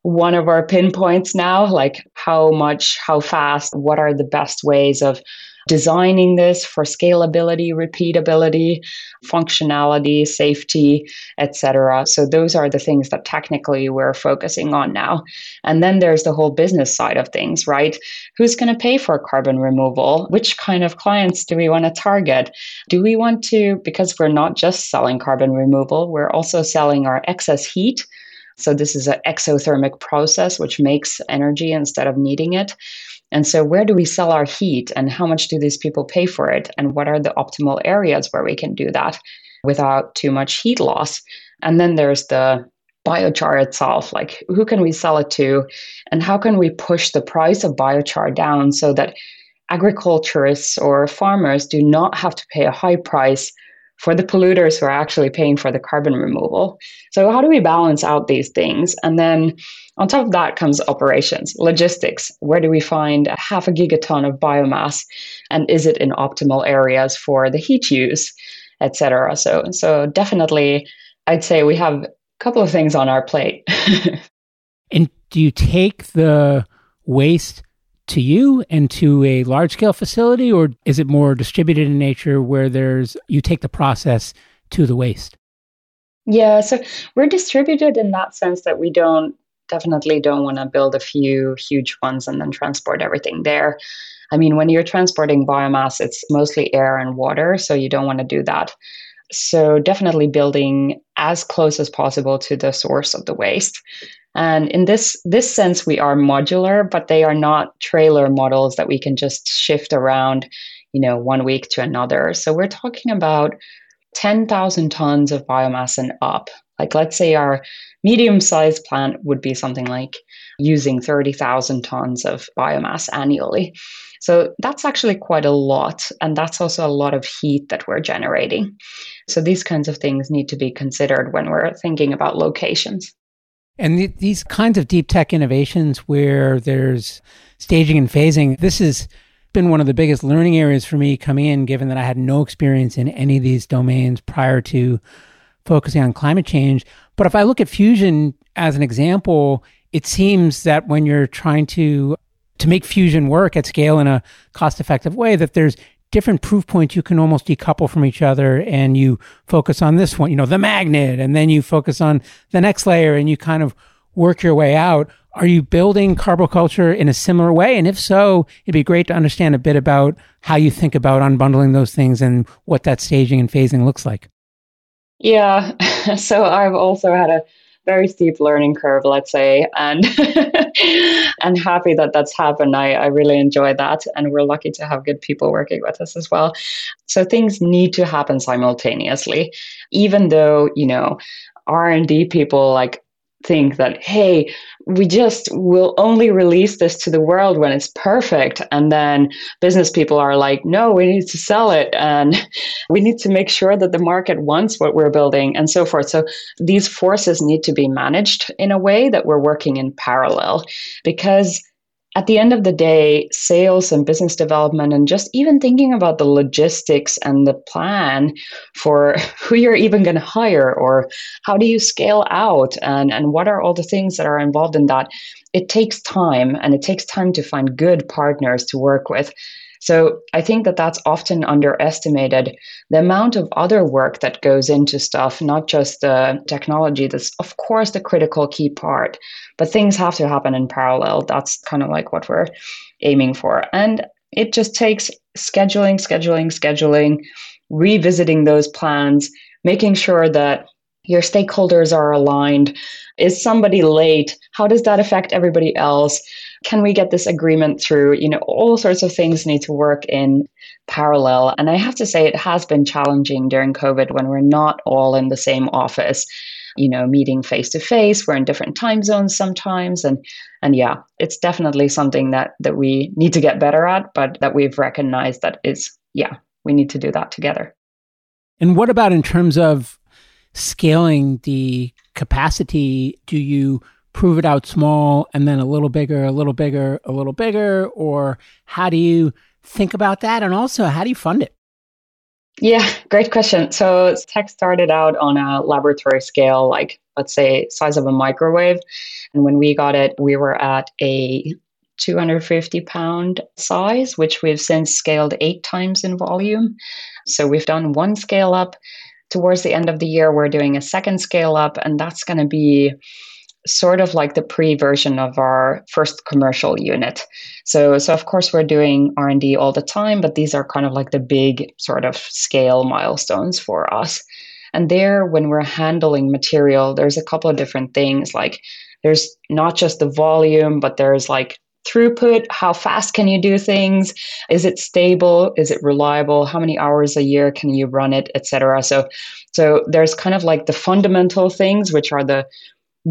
one 0.03 0.35
of 0.35 0.48
our 0.48 0.66
pinpoints 0.66 1.35
now, 1.35 1.66
like 1.66 2.07
how 2.14 2.50
much, 2.50 2.98
how 3.05 3.20
fast, 3.20 3.74
what 3.74 3.98
are 3.98 4.12
the 4.12 4.24
best 4.24 4.62
ways 4.62 5.00
of 5.00 5.20
designing 5.68 6.37
this 6.37 6.64
for 6.64 6.85
scalability, 6.85 7.72
repeatability, 7.72 8.85
functionality, 9.24 10.27
safety, 10.27 11.09
etc. 11.38 12.07
So 12.07 12.27
those 12.27 12.55
are 12.55 12.68
the 12.68 12.79
things 12.79 13.09
that 13.09 13.24
technically 13.24 13.88
we're 13.88 14.14
focusing 14.14 14.74
on 14.74 14.92
now. 14.92 15.24
And 15.64 15.83
then 15.83 15.98
there's 15.98 16.22
the 16.22 16.33
whole 16.33 16.50
business 16.50 16.94
side 16.94 17.16
of 17.16 17.29
things, 17.29 17.66
right? 17.66 17.96
Who's 18.37 18.57
going 18.57 18.72
to 18.72 18.79
pay 18.79 18.98
for 18.98 19.18
carbon 19.18 19.59
removal? 19.59 20.27
Which 20.31 20.57
kind 20.59 20.85
of 20.85 20.96
clients 20.96 21.44
do 21.44 21.57
we 21.57 21.68
want 21.68 21.85
to 21.85 21.90
target? 21.90 22.50
Do 22.88 23.03
we 23.03 23.16
want 23.16 23.42
to 23.44 23.81
because 23.85 24.18
we're 24.18 24.29
not 24.29 24.57
just 24.57 24.90
selling 24.90 25.18
carbon 25.18 25.53
removal, 25.53 26.11
we're 26.11 26.31
also 26.31 26.62
selling 26.62 27.07
our 27.07 27.22
excess 27.27 27.64
heat. 27.64 28.07
So 28.57 28.72
this 28.72 28.94
is 28.94 29.09
an 29.09 29.20
exothermic 29.27 29.98
process 30.00 30.61
which 30.61 30.79
makes 30.79 31.20
energy 31.29 31.72
instead 31.72 32.07
of 32.07 32.16
needing 32.16 32.53
it. 32.53 32.74
And 33.32 33.46
so, 33.46 33.64
where 33.64 33.84
do 33.84 33.94
we 33.94 34.04
sell 34.04 34.30
our 34.30 34.44
heat 34.44 34.92
and 34.96 35.10
how 35.10 35.26
much 35.26 35.48
do 35.48 35.58
these 35.58 35.76
people 35.76 36.04
pay 36.04 36.26
for 36.26 36.50
it? 36.50 36.70
And 36.78 36.94
what 36.94 37.08
are 37.08 37.18
the 37.18 37.34
optimal 37.37 37.80
areas 37.84 38.28
where 38.30 38.44
we 38.44 38.54
can 38.54 38.74
do 38.74 38.90
that 38.92 39.18
without 39.64 40.14
too 40.14 40.30
much 40.30 40.60
heat 40.60 40.80
loss? 40.80 41.20
And 41.62 41.80
then 41.80 41.94
there's 41.94 42.26
the 42.26 42.64
biochar 43.06 43.62
itself 43.62 44.12
like, 44.12 44.42
who 44.48 44.64
can 44.64 44.80
we 44.80 44.92
sell 44.92 45.18
it 45.18 45.30
to? 45.30 45.64
And 46.10 46.22
how 46.22 46.38
can 46.38 46.58
we 46.58 46.70
push 46.70 47.10
the 47.10 47.20
price 47.20 47.64
of 47.64 47.76
biochar 47.76 48.34
down 48.34 48.72
so 48.72 48.92
that 48.94 49.14
agriculturists 49.70 50.78
or 50.78 51.06
farmers 51.06 51.66
do 51.66 51.82
not 51.82 52.14
have 52.14 52.34
to 52.34 52.46
pay 52.50 52.64
a 52.64 52.70
high 52.70 52.96
price 52.96 53.52
for 53.98 54.14
the 54.14 54.22
polluters 54.22 54.78
who 54.78 54.87
are 54.87 54.90
actually 54.90 55.30
paying 55.30 55.57
for 55.57 55.70
the 55.70 55.78
carbon 55.78 56.14
removal. 56.14 56.78
So, 57.12 57.30
how 57.30 57.40
do 57.40 57.48
we 57.48 57.61
balance 57.61 58.04
out 58.04 58.26
these 58.26 58.50
things? 58.50 58.94
And 59.02 59.18
then 59.18 59.57
on 59.96 60.09
top 60.09 60.26
of 60.26 60.33
that 60.33 60.57
comes 60.57 60.80
operations, 60.88 61.54
logistics. 61.59 62.30
Where 62.40 62.61
do 62.61 62.68
we 62.68 62.80
find 62.80 63.28
a 63.28 63.37
half 63.38 63.68
a 63.68 63.72
gigaton 63.72 64.28
of 64.28 64.40
biomass? 64.40 65.04
And 65.50 65.68
is 65.70 65.87
it 65.87 65.96
in 65.98 66.11
optimal 66.11 66.66
areas 66.66 67.16
for 67.16 67.50
the 67.50 67.59
heat 67.59 67.90
use, 67.90 68.33
etc.? 68.80 69.37
So, 69.37 69.64
so 69.70 70.07
definitely, 70.07 70.87
I'd 71.26 71.44
say 71.44 71.62
we 71.62 71.76
have 71.76 72.02
a 72.02 72.09
couple 72.40 72.62
of 72.62 72.70
things 72.70 72.94
on 72.94 73.09
our 73.09 73.22
plate. 73.22 73.64
and 74.90 75.09
do 75.30 75.40
you 75.40 75.50
take 75.50 76.09
the 76.09 76.66
waste 77.07 77.62
to 78.09 78.21
you 78.21 78.64
and 78.71 78.90
to 78.90 79.25
a 79.25 79.45
large 79.45 79.73
scale 79.73 79.93
facility, 79.93 80.53
or 80.53 80.71
is 80.85 80.99
it 80.99 81.07
more 81.07 81.35
distributed 81.35 81.87
in 81.87 81.99
nature 81.99 82.43
where 82.43 82.69
there's 82.69 83.17
you 83.29 83.40
take 83.40 83.61
the 83.61 83.69
process 83.69 84.35
to 84.71 84.87
the 84.87 84.97
waste? 84.97 85.37
Yeah, 86.27 86.61
so 86.61 86.83
we're 87.14 87.27
distributed 87.27 87.97
in 87.97 88.11
that 88.12 88.35
sense 88.35 88.62
that 88.62 88.79
we 88.79 88.90
don't 88.90 89.35
definitely 89.69 90.21
don't 90.21 90.43
want 90.43 90.59
to 90.59 90.67
build 90.67 90.95
a 90.95 91.01
few 91.01 91.57
huge 91.59 91.97
ones 92.03 92.29
and 92.29 92.40
then 92.40 92.51
transport 92.51 93.01
everything 93.01 93.43
there. 93.43 93.79
I 94.31 94.37
mean, 94.37 94.57
when 94.57 94.69
you're 94.69 94.83
transporting 94.83 95.47
biomass, 95.47 96.01
it's 96.01 96.25
mostly 96.31 96.73
air 96.75 96.99
and 96.99 97.17
water, 97.17 97.57
so 97.59 97.75
you 97.75 97.88
don't 97.88 98.07
want 98.07 98.19
to 98.19 98.25
do 98.25 98.43
that. 98.43 98.75
So, 99.33 99.79
definitely 99.79 100.27
building 100.27 101.01
as 101.17 101.45
close 101.45 101.81
as 101.81 101.88
possible 101.88 102.38
to 102.40 102.57
the 102.57 102.73
source 102.73 103.14
of 103.14 103.25
the 103.25 103.35
waste. 103.35 103.81
And 104.35 104.68
in 104.70 104.87
this 104.87 105.16
this 105.25 105.55
sense, 105.55 105.87
we 105.87 105.99
are 105.99 106.16
modular, 106.16 106.88
but 106.88 107.09
they 107.09 107.23
are 107.25 107.35
not 107.35 107.79
trailer 107.81 108.29
models 108.29 108.77
that 108.77 108.88
we 108.88 108.99
can 108.99 109.16
just 109.16 109.47
shift 109.49 109.92
around, 109.92 110.49
you 110.92 111.01
know, 111.01 111.16
one 111.16 111.44
week 111.44 111.68
to 111.70 111.83
another. 111.83 112.35
So 112.35 112.53
we're 112.53 112.68
talking 112.68 113.12
about 113.12 113.55
10,000 114.14 114.90
tons 114.90 115.33
of 115.33 115.47
biomass 115.47 115.99
and 115.99 116.12
up. 116.23 116.49
Like 116.79 116.94
let's 116.94 117.16
say 117.16 117.35
our 117.35 117.62
medium-sized 118.03 118.85
plant 118.85 119.16
would 119.23 119.40
be 119.40 119.55
something 119.55 119.87
like 119.87 120.16
using 120.59 121.01
30,000 121.01 121.83
tons 121.83 122.25
of 122.25 122.49
biomass 122.59 123.09
annually. 123.12 123.73
So 124.20 124.55
that's 124.59 124.85
actually 124.85 125.14
quite 125.16 125.44
a 125.44 125.51
lot. 125.51 126.09
And 126.20 126.37
that's 126.37 126.61
also 126.61 126.87
a 126.87 126.88
lot 126.88 127.14
of 127.14 127.25
heat 127.25 127.68
that 127.68 127.87
we're 127.87 128.01
generating. 128.01 128.77
So 129.29 129.40
these 129.40 129.62
kinds 129.62 129.87
of 129.87 129.99
things 129.99 130.31
need 130.31 130.49
to 130.49 130.57
be 130.57 130.70
considered 130.70 131.33
when 131.33 131.51
we're 131.51 131.75
thinking 131.75 132.12
about 132.12 132.37
locations. 132.37 133.12
And 133.78 133.98
th- 133.98 134.16
these 134.18 134.44
kinds 134.44 134.78
of 134.78 134.88
deep 134.88 135.08
tech 135.08 135.32
innovations 135.32 135.98
where 136.00 136.60
there's 136.60 137.20
staging 137.58 137.98
and 137.98 138.08
phasing, 138.08 138.58
this 138.58 138.78
has 138.78 139.08
been 139.52 139.70
one 139.70 139.80
of 139.80 139.87
the 139.87 139.94
biggest 139.94 140.22
learning 140.22 140.56
areas 140.58 140.84
for 140.84 140.96
me 140.96 141.16
coming 141.16 141.46
in, 141.46 141.64
given 141.64 141.88
that 141.88 141.96
I 141.96 142.02
had 142.02 142.18
no 142.18 142.42
experience 142.42 142.98
in 142.98 143.08
any 143.08 143.37
of 143.38 143.42
these 143.42 143.66
domains 143.66 144.20
prior 144.20 144.60
to 144.62 145.00
focusing 145.64 146.02
on 146.02 146.12
climate 146.12 146.46
change. 146.46 146.84
But 147.16 147.26
if 147.26 147.34
I 147.34 147.42
look 147.42 147.60
at 147.60 147.68
fusion 147.68 148.34
as 148.56 148.76
an 148.76 148.82
example, 148.82 149.64
it 149.92 150.06
seems 150.06 150.64
that 150.64 150.87
when 150.88 151.06
you're 151.06 151.26
trying 151.26 151.66
to 151.66 152.16
to 152.58 152.68
make 152.68 152.84
fusion 152.84 153.28
work 153.28 153.56
at 153.56 153.66
scale 153.66 153.98
in 153.98 154.06
a 154.06 154.22
cost 154.52 154.78
effective 154.78 155.16
way 155.16 155.34
that 155.34 155.54
there's 155.54 155.76
different 156.14 156.42
proof 156.42 156.64
points 156.68 156.94
you 156.94 157.03
can 157.03 157.18
almost 157.18 157.44
decouple 157.44 157.90
from 157.90 158.05
each 158.05 158.22
other 158.22 158.62
and 158.62 158.96
you 158.96 159.18
focus 159.48 159.83
on 159.83 159.96
this 159.96 160.16
one, 160.16 160.31
you 160.31 160.37
know, 160.37 160.46
the 160.46 160.59
magnet, 160.59 161.18
and 161.18 161.35
then 161.35 161.50
you 161.50 161.61
focus 161.61 162.00
on 162.00 162.22
the 162.53 162.61
next 162.61 162.87
layer 162.87 163.16
and 163.16 163.29
you 163.29 163.37
kind 163.37 163.64
of 163.64 163.74
work 164.14 164.40
your 164.40 164.55
way 164.55 164.77
out. 164.77 165.11
Are 165.33 165.44
you 165.44 165.61
building 165.61 166.14
carboculture 166.14 166.96
in 166.96 167.09
a 167.09 167.12
similar 167.14 167.53
way? 167.53 167.77
And 167.77 167.88
if 167.88 167.98
so, 167.98 168.46
it'd 168.64 168.72
be 168.72 168.85
great 168.85 169.09
to 169.09 169.12
understand 169.12 169.57
a 169.57 169.59
bit 169.59 169.74
about 169.74 170.16
how 170.42 170.55
you 170.55 170.70
think 170.70 170.94
about 170.94 171.20
unbundling 171.20 171.72
those 171.72 171.92
things 171.92 172.22
and 172.22 172.46
what 172.64 172.85
that 172.85 173.00
staging 173.00 173.40
and 173.40 173.50
phasing 173.50 173.85
looks 173.85 174.07
like. 174.07 174.31
Yeah. 175.18 175.72
So 176.16 176.44
I've 176.44 176.74
also 176.74 177.14
had 177.14 177.31
a 177.31 177.42
very 177.85 178.09
steep 178.09 178.40
learning 178.40 178.75
curve, 178.75 179.05
let's 179.05 179.31
say, 179.31 179.66
and 179.77 180.05
and 181.42 181.59
happy 181.59 181.94
that 181.94 182.11
that's 182.12 182.37
happened. 182.37 182.75
I, 182.75 182.92
I 182.92 183.07
really 183.07 183.38
enjoy 183.38 183.75
that, 183.75 184.03
and 184.16 184.31
we're 184.31 184.42
lucky 184.42 184.70
to 184.73 184.87
have 184.87 185.05
good 185.05 185.20
people 185.20 185.53
working 185.53 185.83
with 185.83 186.01
us 186.01 186.16
as 186.16 186.31
well. 186.31 186.55
So 187.07 187.25
things 187.25 187.61
need 187.61 187.92
to 187.94 188.07
happen 188.07 188.40
simultaneously, 188.40 189.53
even 189.90 190.29
though 190.29 190.70
you 190.75 190.87
know 190.87 191.18
R 191.66 191.90
and 191.90 192.09
D 192.09 192.25
people 192.25 192.73
like 192.73 193.04
think 193.44 193.76
that 193.76 194.02
hey 194.02 194.52
we 194.87 195.07
just 195.07 195.48
will 195.52 195.94
only 195.96 196.30
release 196.30 196.78
this 196.78 196.96
to 196.96 197.11
the 197.11 197.20
world 197.20 197.57
when 197.59 197.72
it's 197.72 197.90
perfect. 197.94 198.61
And 198.70 198.92
then 198.92 199.30
business 199.61 199.90
people 199.90 200.18
are 200.18 200.37
like 200.37 200.64
no 200.64 200.92
we 200.92 201.07
need 201.07 201.26
to 201.28 201.38
sell 201.38 201.70
it. 201.70 201.88
And 201.94 202.35
we 202.90 203.00
need 203.00 203.18
to 203.18 203.28
make 203.28 203.48
sure 203.48 203.76
that 203.76 203.92
the 203.92 203.98
market 203.98 204.42
wants 204.42 204.78
what 204.78 204.94
we're 204.94 205.11
building 205.11 205.57
and 205.57 205.70
so 205.70 205.85
forth. 205.85 206.09
So 206.09 206.24
these 206.59 206.88
forces 206.88 207.40
need 207.40 207.62
to 207.64 207.72
be 207.72 207.88
managed 207.88 208.52
in 208.59 208.70
a 208.70 208.78
way 208.78 209.09
that 209.09 209.26
we're 209.26 209.40
working 209.40 209.76
in 209.76 209.92
parallel 209.92 210.64
because 211.02 211.62
at 212.16 212.27
the 212.27 212.38
end 212.38 212.53
of 212.53 212.62
the 212.62 212.72
day, 212.72 213.29
sales 213.33 213.90
and 213.90 214.07
business 214.07 214.37
development, 214.37 214.92
and 214.92 215.09
just 215.09 215.29
even 215.33 215.59
thinking 215.59 215.92
about 215.92 216.18
the 216.18 216.24
logistics 216.24 217.16
and 217.18 217.46
the 217.46 217.55
plan 217.55 218.33
for 218.74 219.16
who 219.40 219.57
you're 219.57 219.74
even 219.74 220.03
going 220.03 220.14
to 220.14 220.20
hire 220.20 220.72
or 220.72 221.09
how 221.42 221.57
do 221.57 221.66
you 221.66 221.79
scale 221.79 222.24
out 222.31 222.77
and, 222.83 223.12
and 223.12 223.33
what 223.33 223.48
are 223.48 223.61
all 223.61 223.74
the 223.74 223.83
things 223.83 224.16
that 224.16 224.27
are 224.27 224.38
involved 224.38 224.77
in 224.77 224.87
that, 224.87 225.09
it 225.53 225.68
takes 225.68 226.00
time 226.03 226.57
and 226.62 226.74
it 226.74 226.83
takes 226.83 227.05
time 227.05 227.33
to 227.33 227.42
find 227.42 227.77
good 227.77 228.09
partners 228.09 228.64
to 228.66 228.79
work 228.79 229.09
with. 229.09 229.33
So 229.85 230.20
I 230.33 230.40
think 230.40 230.64
that 230.64 230.77
that's 230.77 230.99
often 231.05 231.44
underestimated. 231.44 232.57
The 232.88 233.01
amount 233.01 233.37
of 233.37 233.51
other 233.53 233.85
work 233.85 234.20
that 234.20 234.40
goes 234.40 234.70
into 234.70 234.99
stuff, 234.99 235.42
not 235.42 235.68
just 235.68 236.01
the 236.01 236.42
technology, 236.49 237.07
that's 237.07 237.33
of 237.38 237.55
course 237.59 237.90
the 237.90 238.01
critical 238.01 238.49
key 238.49 238.70
part, 238.70 239.18
but 239.59 239.70
things 239.70 239.94
have 239.97 240.14
to 240.14 240.27
happen 240.27 240.55
in 240.55 240.68
parallel. 240.68 241.20
That's 241.20 241.59
kind 241.66 241.83
of 241.83 241.90
like 241.90 242.14
what 242.14 242.31
we're 242.31 242.47
aiming 243.03 243.35
for. 243.35 243.66
And 243.75 244.07
it 244.33 244.55
just 244.55 244.75
takes 244.75 245.11
scheduling, 245.37 245.97
scheduling, 245.97 246.47
scheduling, 246.47 247.23
revisiting 247.68 248.44
those 248.44 248.68
plans, 248.68 249.31
making 249.64 249.97
sure 249.97 250.31
that 250.31 250.66
your 251.05 251.20
stakeholders 251.20 251.94
are 251.94 252.11
aligned. 252.11 252.75
Is 253.18 253.42
somebody 253.42 253.83
late? 253.83 254.38
How 254.53 254.66
does 254.66 254.83
that 254.85 254.99
affect 254.99 255.35
everybody 255.35 255.77
else? 255.77 256.23
Can 256.64 256.83
we 256.83 256.92
get 256.92 257.11
this 257.11 257.27
agreement 257.27 257.81
through? 257.81 258.14
You 258.14 258.29
know, 258.29 258.40
all 258.46 258.77
sorts 258.77 259.03
of 259.03 259.14
things 259.14 259.46
need 259.46 259.62
to 259.62 259.72
work 259.72 260.05
in 260.07 260.48
parallel. 260.88 261.55
And 261.59 261.70
I 261.70 261.77
have 261.77 261.94
to 261.96 262.07
say, 262.07 262.27
it 262.27 262.37
has 262.37 262.66
been 262.66 262.85
challenging 262.85 263.48
during 263.48 263.72
COVID 263.72 264.11
when 264.11 264.29
we're 264.29 264.40
not 264.40 264.81
all 264.87 265.14
in 265.14 265.29
the 265.29 265.37
same 265.37 265.68
office 265.68 266.27
you 266.77 266.88
know 266.88 267.07
meeting 267.07 267.42
face 267.42 267.68
to 267.68 267.79
face 267.79 268.27
we're 268.27 268.37
in 268.37 268.44
different 268.44 268.77
time 268.77 269.03
zones 269.03 269.37
sometimes 269.37 270.05
and 270.05 270.24
and 270.62 270.74
yeah 270.74 270.96
it's 271.18 271.37
definitely 271.37 271.88
something 271.88 272.31
that 272.31 272.53
that 272.61 272.77
we 272.77 273.12
need 273.16 273.33
to 273.33 273.40
get 273.40 273.61
better 273.61 273.87
at 273.87 274.12
but 274.14 274.38
that 274.40 274.55
we've 274.55 274.79
recognized 274.79 275.42
that 275.42 275.61
is 275.62 275.96
yeah 276.14 276.37
we 276.64 276.72
need 276.72 276.90
to 276.90 276.98
do 276.98 277.12
that 277.12 277.31
together 277.31 277.74
and 278.61 278.77
what 278.77 278.90
about 278.90 279.12
in 279.12 279.22
terms 279.22 279.57
of 279.57 279.98
scaling 280.53 281.38
the 281.44 281.92
capacity 282.14 283.20
do 283.27 283.38
you 283.38 283.81
prove 284.14 284.38
it 284.38 284.46
out 284.46 284.64
small 284.64 285.29
and 285.35 285.46
then 285.46 285.59
a 285.59 285.66
little 285.66 285.90
bigger, 285.90 286.24
a 286.24 286.33
little 286.33 286.55
bigger, 286.55 286.98
a 287.05 287.12
little 287.12 287.35
bigger? 287.35 287.88
Or 287.88 288.38
how 288.64 288.88
do 288.88 288.96
you 288.96 289.35
think 289.62 289.92
about 289.92 290.20
that? 290.22 290.42
And 290.42 290.55
also, 290.55 290.85
how 290.85 291.03
do 291.03 291.11
you 291.11 291.14
fund 291.14 291.42
it? 291.42 291.55
Yeah, 292.61 292.88
great 293.11 293.33
question. 293.33 293.72
So, 293.72 294.14
tech 294.29 294.48
started 294.48 294.88
out 294.88 295.16
on 295.16 295.37
a 295.37 295.61
laboratory 295.61 296.20
scale, 296.20 296.68
like 296.68 297.00
let's 297.16 297.35
say 297.35 297.66
size 297.68 297.96
of 297.96 298.07
a 298.07 298.12
microwave. 298.12 298.79
And 299.35 299.42
when 299.42 299.59
we 299.59 299.74
got 299.74 299.96
it, 299.96 300.14
we 300.20 300.37
were 300.37 300.61
at 300.62 300.90
a 301.03 301.53
250 301.96 302.81
pound 302.83 303.40
size, 303.57 304.16
which 304.16 304.42
we've 304.42 304.61
since 304.61 304.92
scaled 304.92 305.35
eight 305.40 305.64
times 305.64 306.05
in 306.05 306.16
volume. 306.16 306.77
So, 307.27 307.48
we've 307.48 307.66
done 307.66 307.92
one 307.92 308.14
scale 308.14 308.55
up. 308.55 308.77
Towards 309.31 309.64
the 309.64 309.74
end 309.74 309.88
of 309.88 309.98
the 309.98 310.07
year, 310.07 310.33
we're 310.33 310.48
doing 310.48 310.77
a 310.77 310.81
second 310.81 311.18
scale 311.18 311.57
up, 311.57 311.77
and 311.83 311.98
that's 311.98 312.22
going 312.22 312.38
to 312.38 312.46
be 312.46 312.92
sort 313.66 314.00
of 314.00 314.14
like 314.14 314.35
the 314.35 314.42
pre-version 314.42 315.18
of 315.18 315.38
our 315.38 315.85
first 315.90 316.24
commercial 316.27 316.79
unit. 316.79 317.24
So, 317.64 317.98
so 317.98 318.12
of 318.12 318.27
course 318.27 318.53
we're 318.53 318.64
doing 318.64 319.12
R&D 319.16 319.57
all 319.57 319.72
the 319.72 319.83
time, 319.83 320.20
but 320.20 320.35
these 320.35 320.55
are 320.55 320.66
kind 320.66 320.85
of 320.85 320.92
like 320.92 321.11
the 321.11 321.20
big 321.20 321.72
sort 321.79 322.05
of 322.05 322.16
scale 322.16 322.85
milestones 322.85 323.59
for 323.59 323.92
us. 323.92 324.22
And 324.74 324.90
there, 324.90 325.24
when 325.24 325.48
we're 325.48 325.64
handling 325.64 326.31
material, 326.31 326.94
there's 326.94 327.16
a 327.16 327.24
couple 327.24 327.48
of 327.48 327.57
different 327.57 327.94
things. 327.94 328.35
Like 328.35 328.61
there's 329.03 329.35
not 329.48 329.77
just 329.77 329.98
the 329.98 330.11
volume, 330.11 330.81
but 330.81 330.96
there's 330.96 331.29
like 331.29 331.59
throughput 331.87 332.46
how 332.50 332.72
fast 332.72 333.12
can 333.12 333.29
you 333.29 333.40
do 333.40 333.59
things 333.59 334.14
is 334.48 334.64
it 334.64 334.79
stable 334.79 335.53
is 335.59 335.70
it 335.70 335.79
reliable 335.83 336.46
how 336.46 336.59
many 336.59 336.79
hours 336.79 337.14
a 337.14 337.22
year 337.22 337.53
can 337.53 337.70
you 337.74 337.87
run 337.87 338.14
it 338.14 338.31
etc 338.35 338.83
so 338.83 339.07
so 339.53 339.85
there's 339.87 340.14
kind 340.14 340.35
of 340.35 340.44
like 340.44 340.64
the 340.64 340.72
fundamental 340.72 341.50
things 341.50 341.92
which 341.92 342.11
are 342.11 342.24
the 342.24 342.46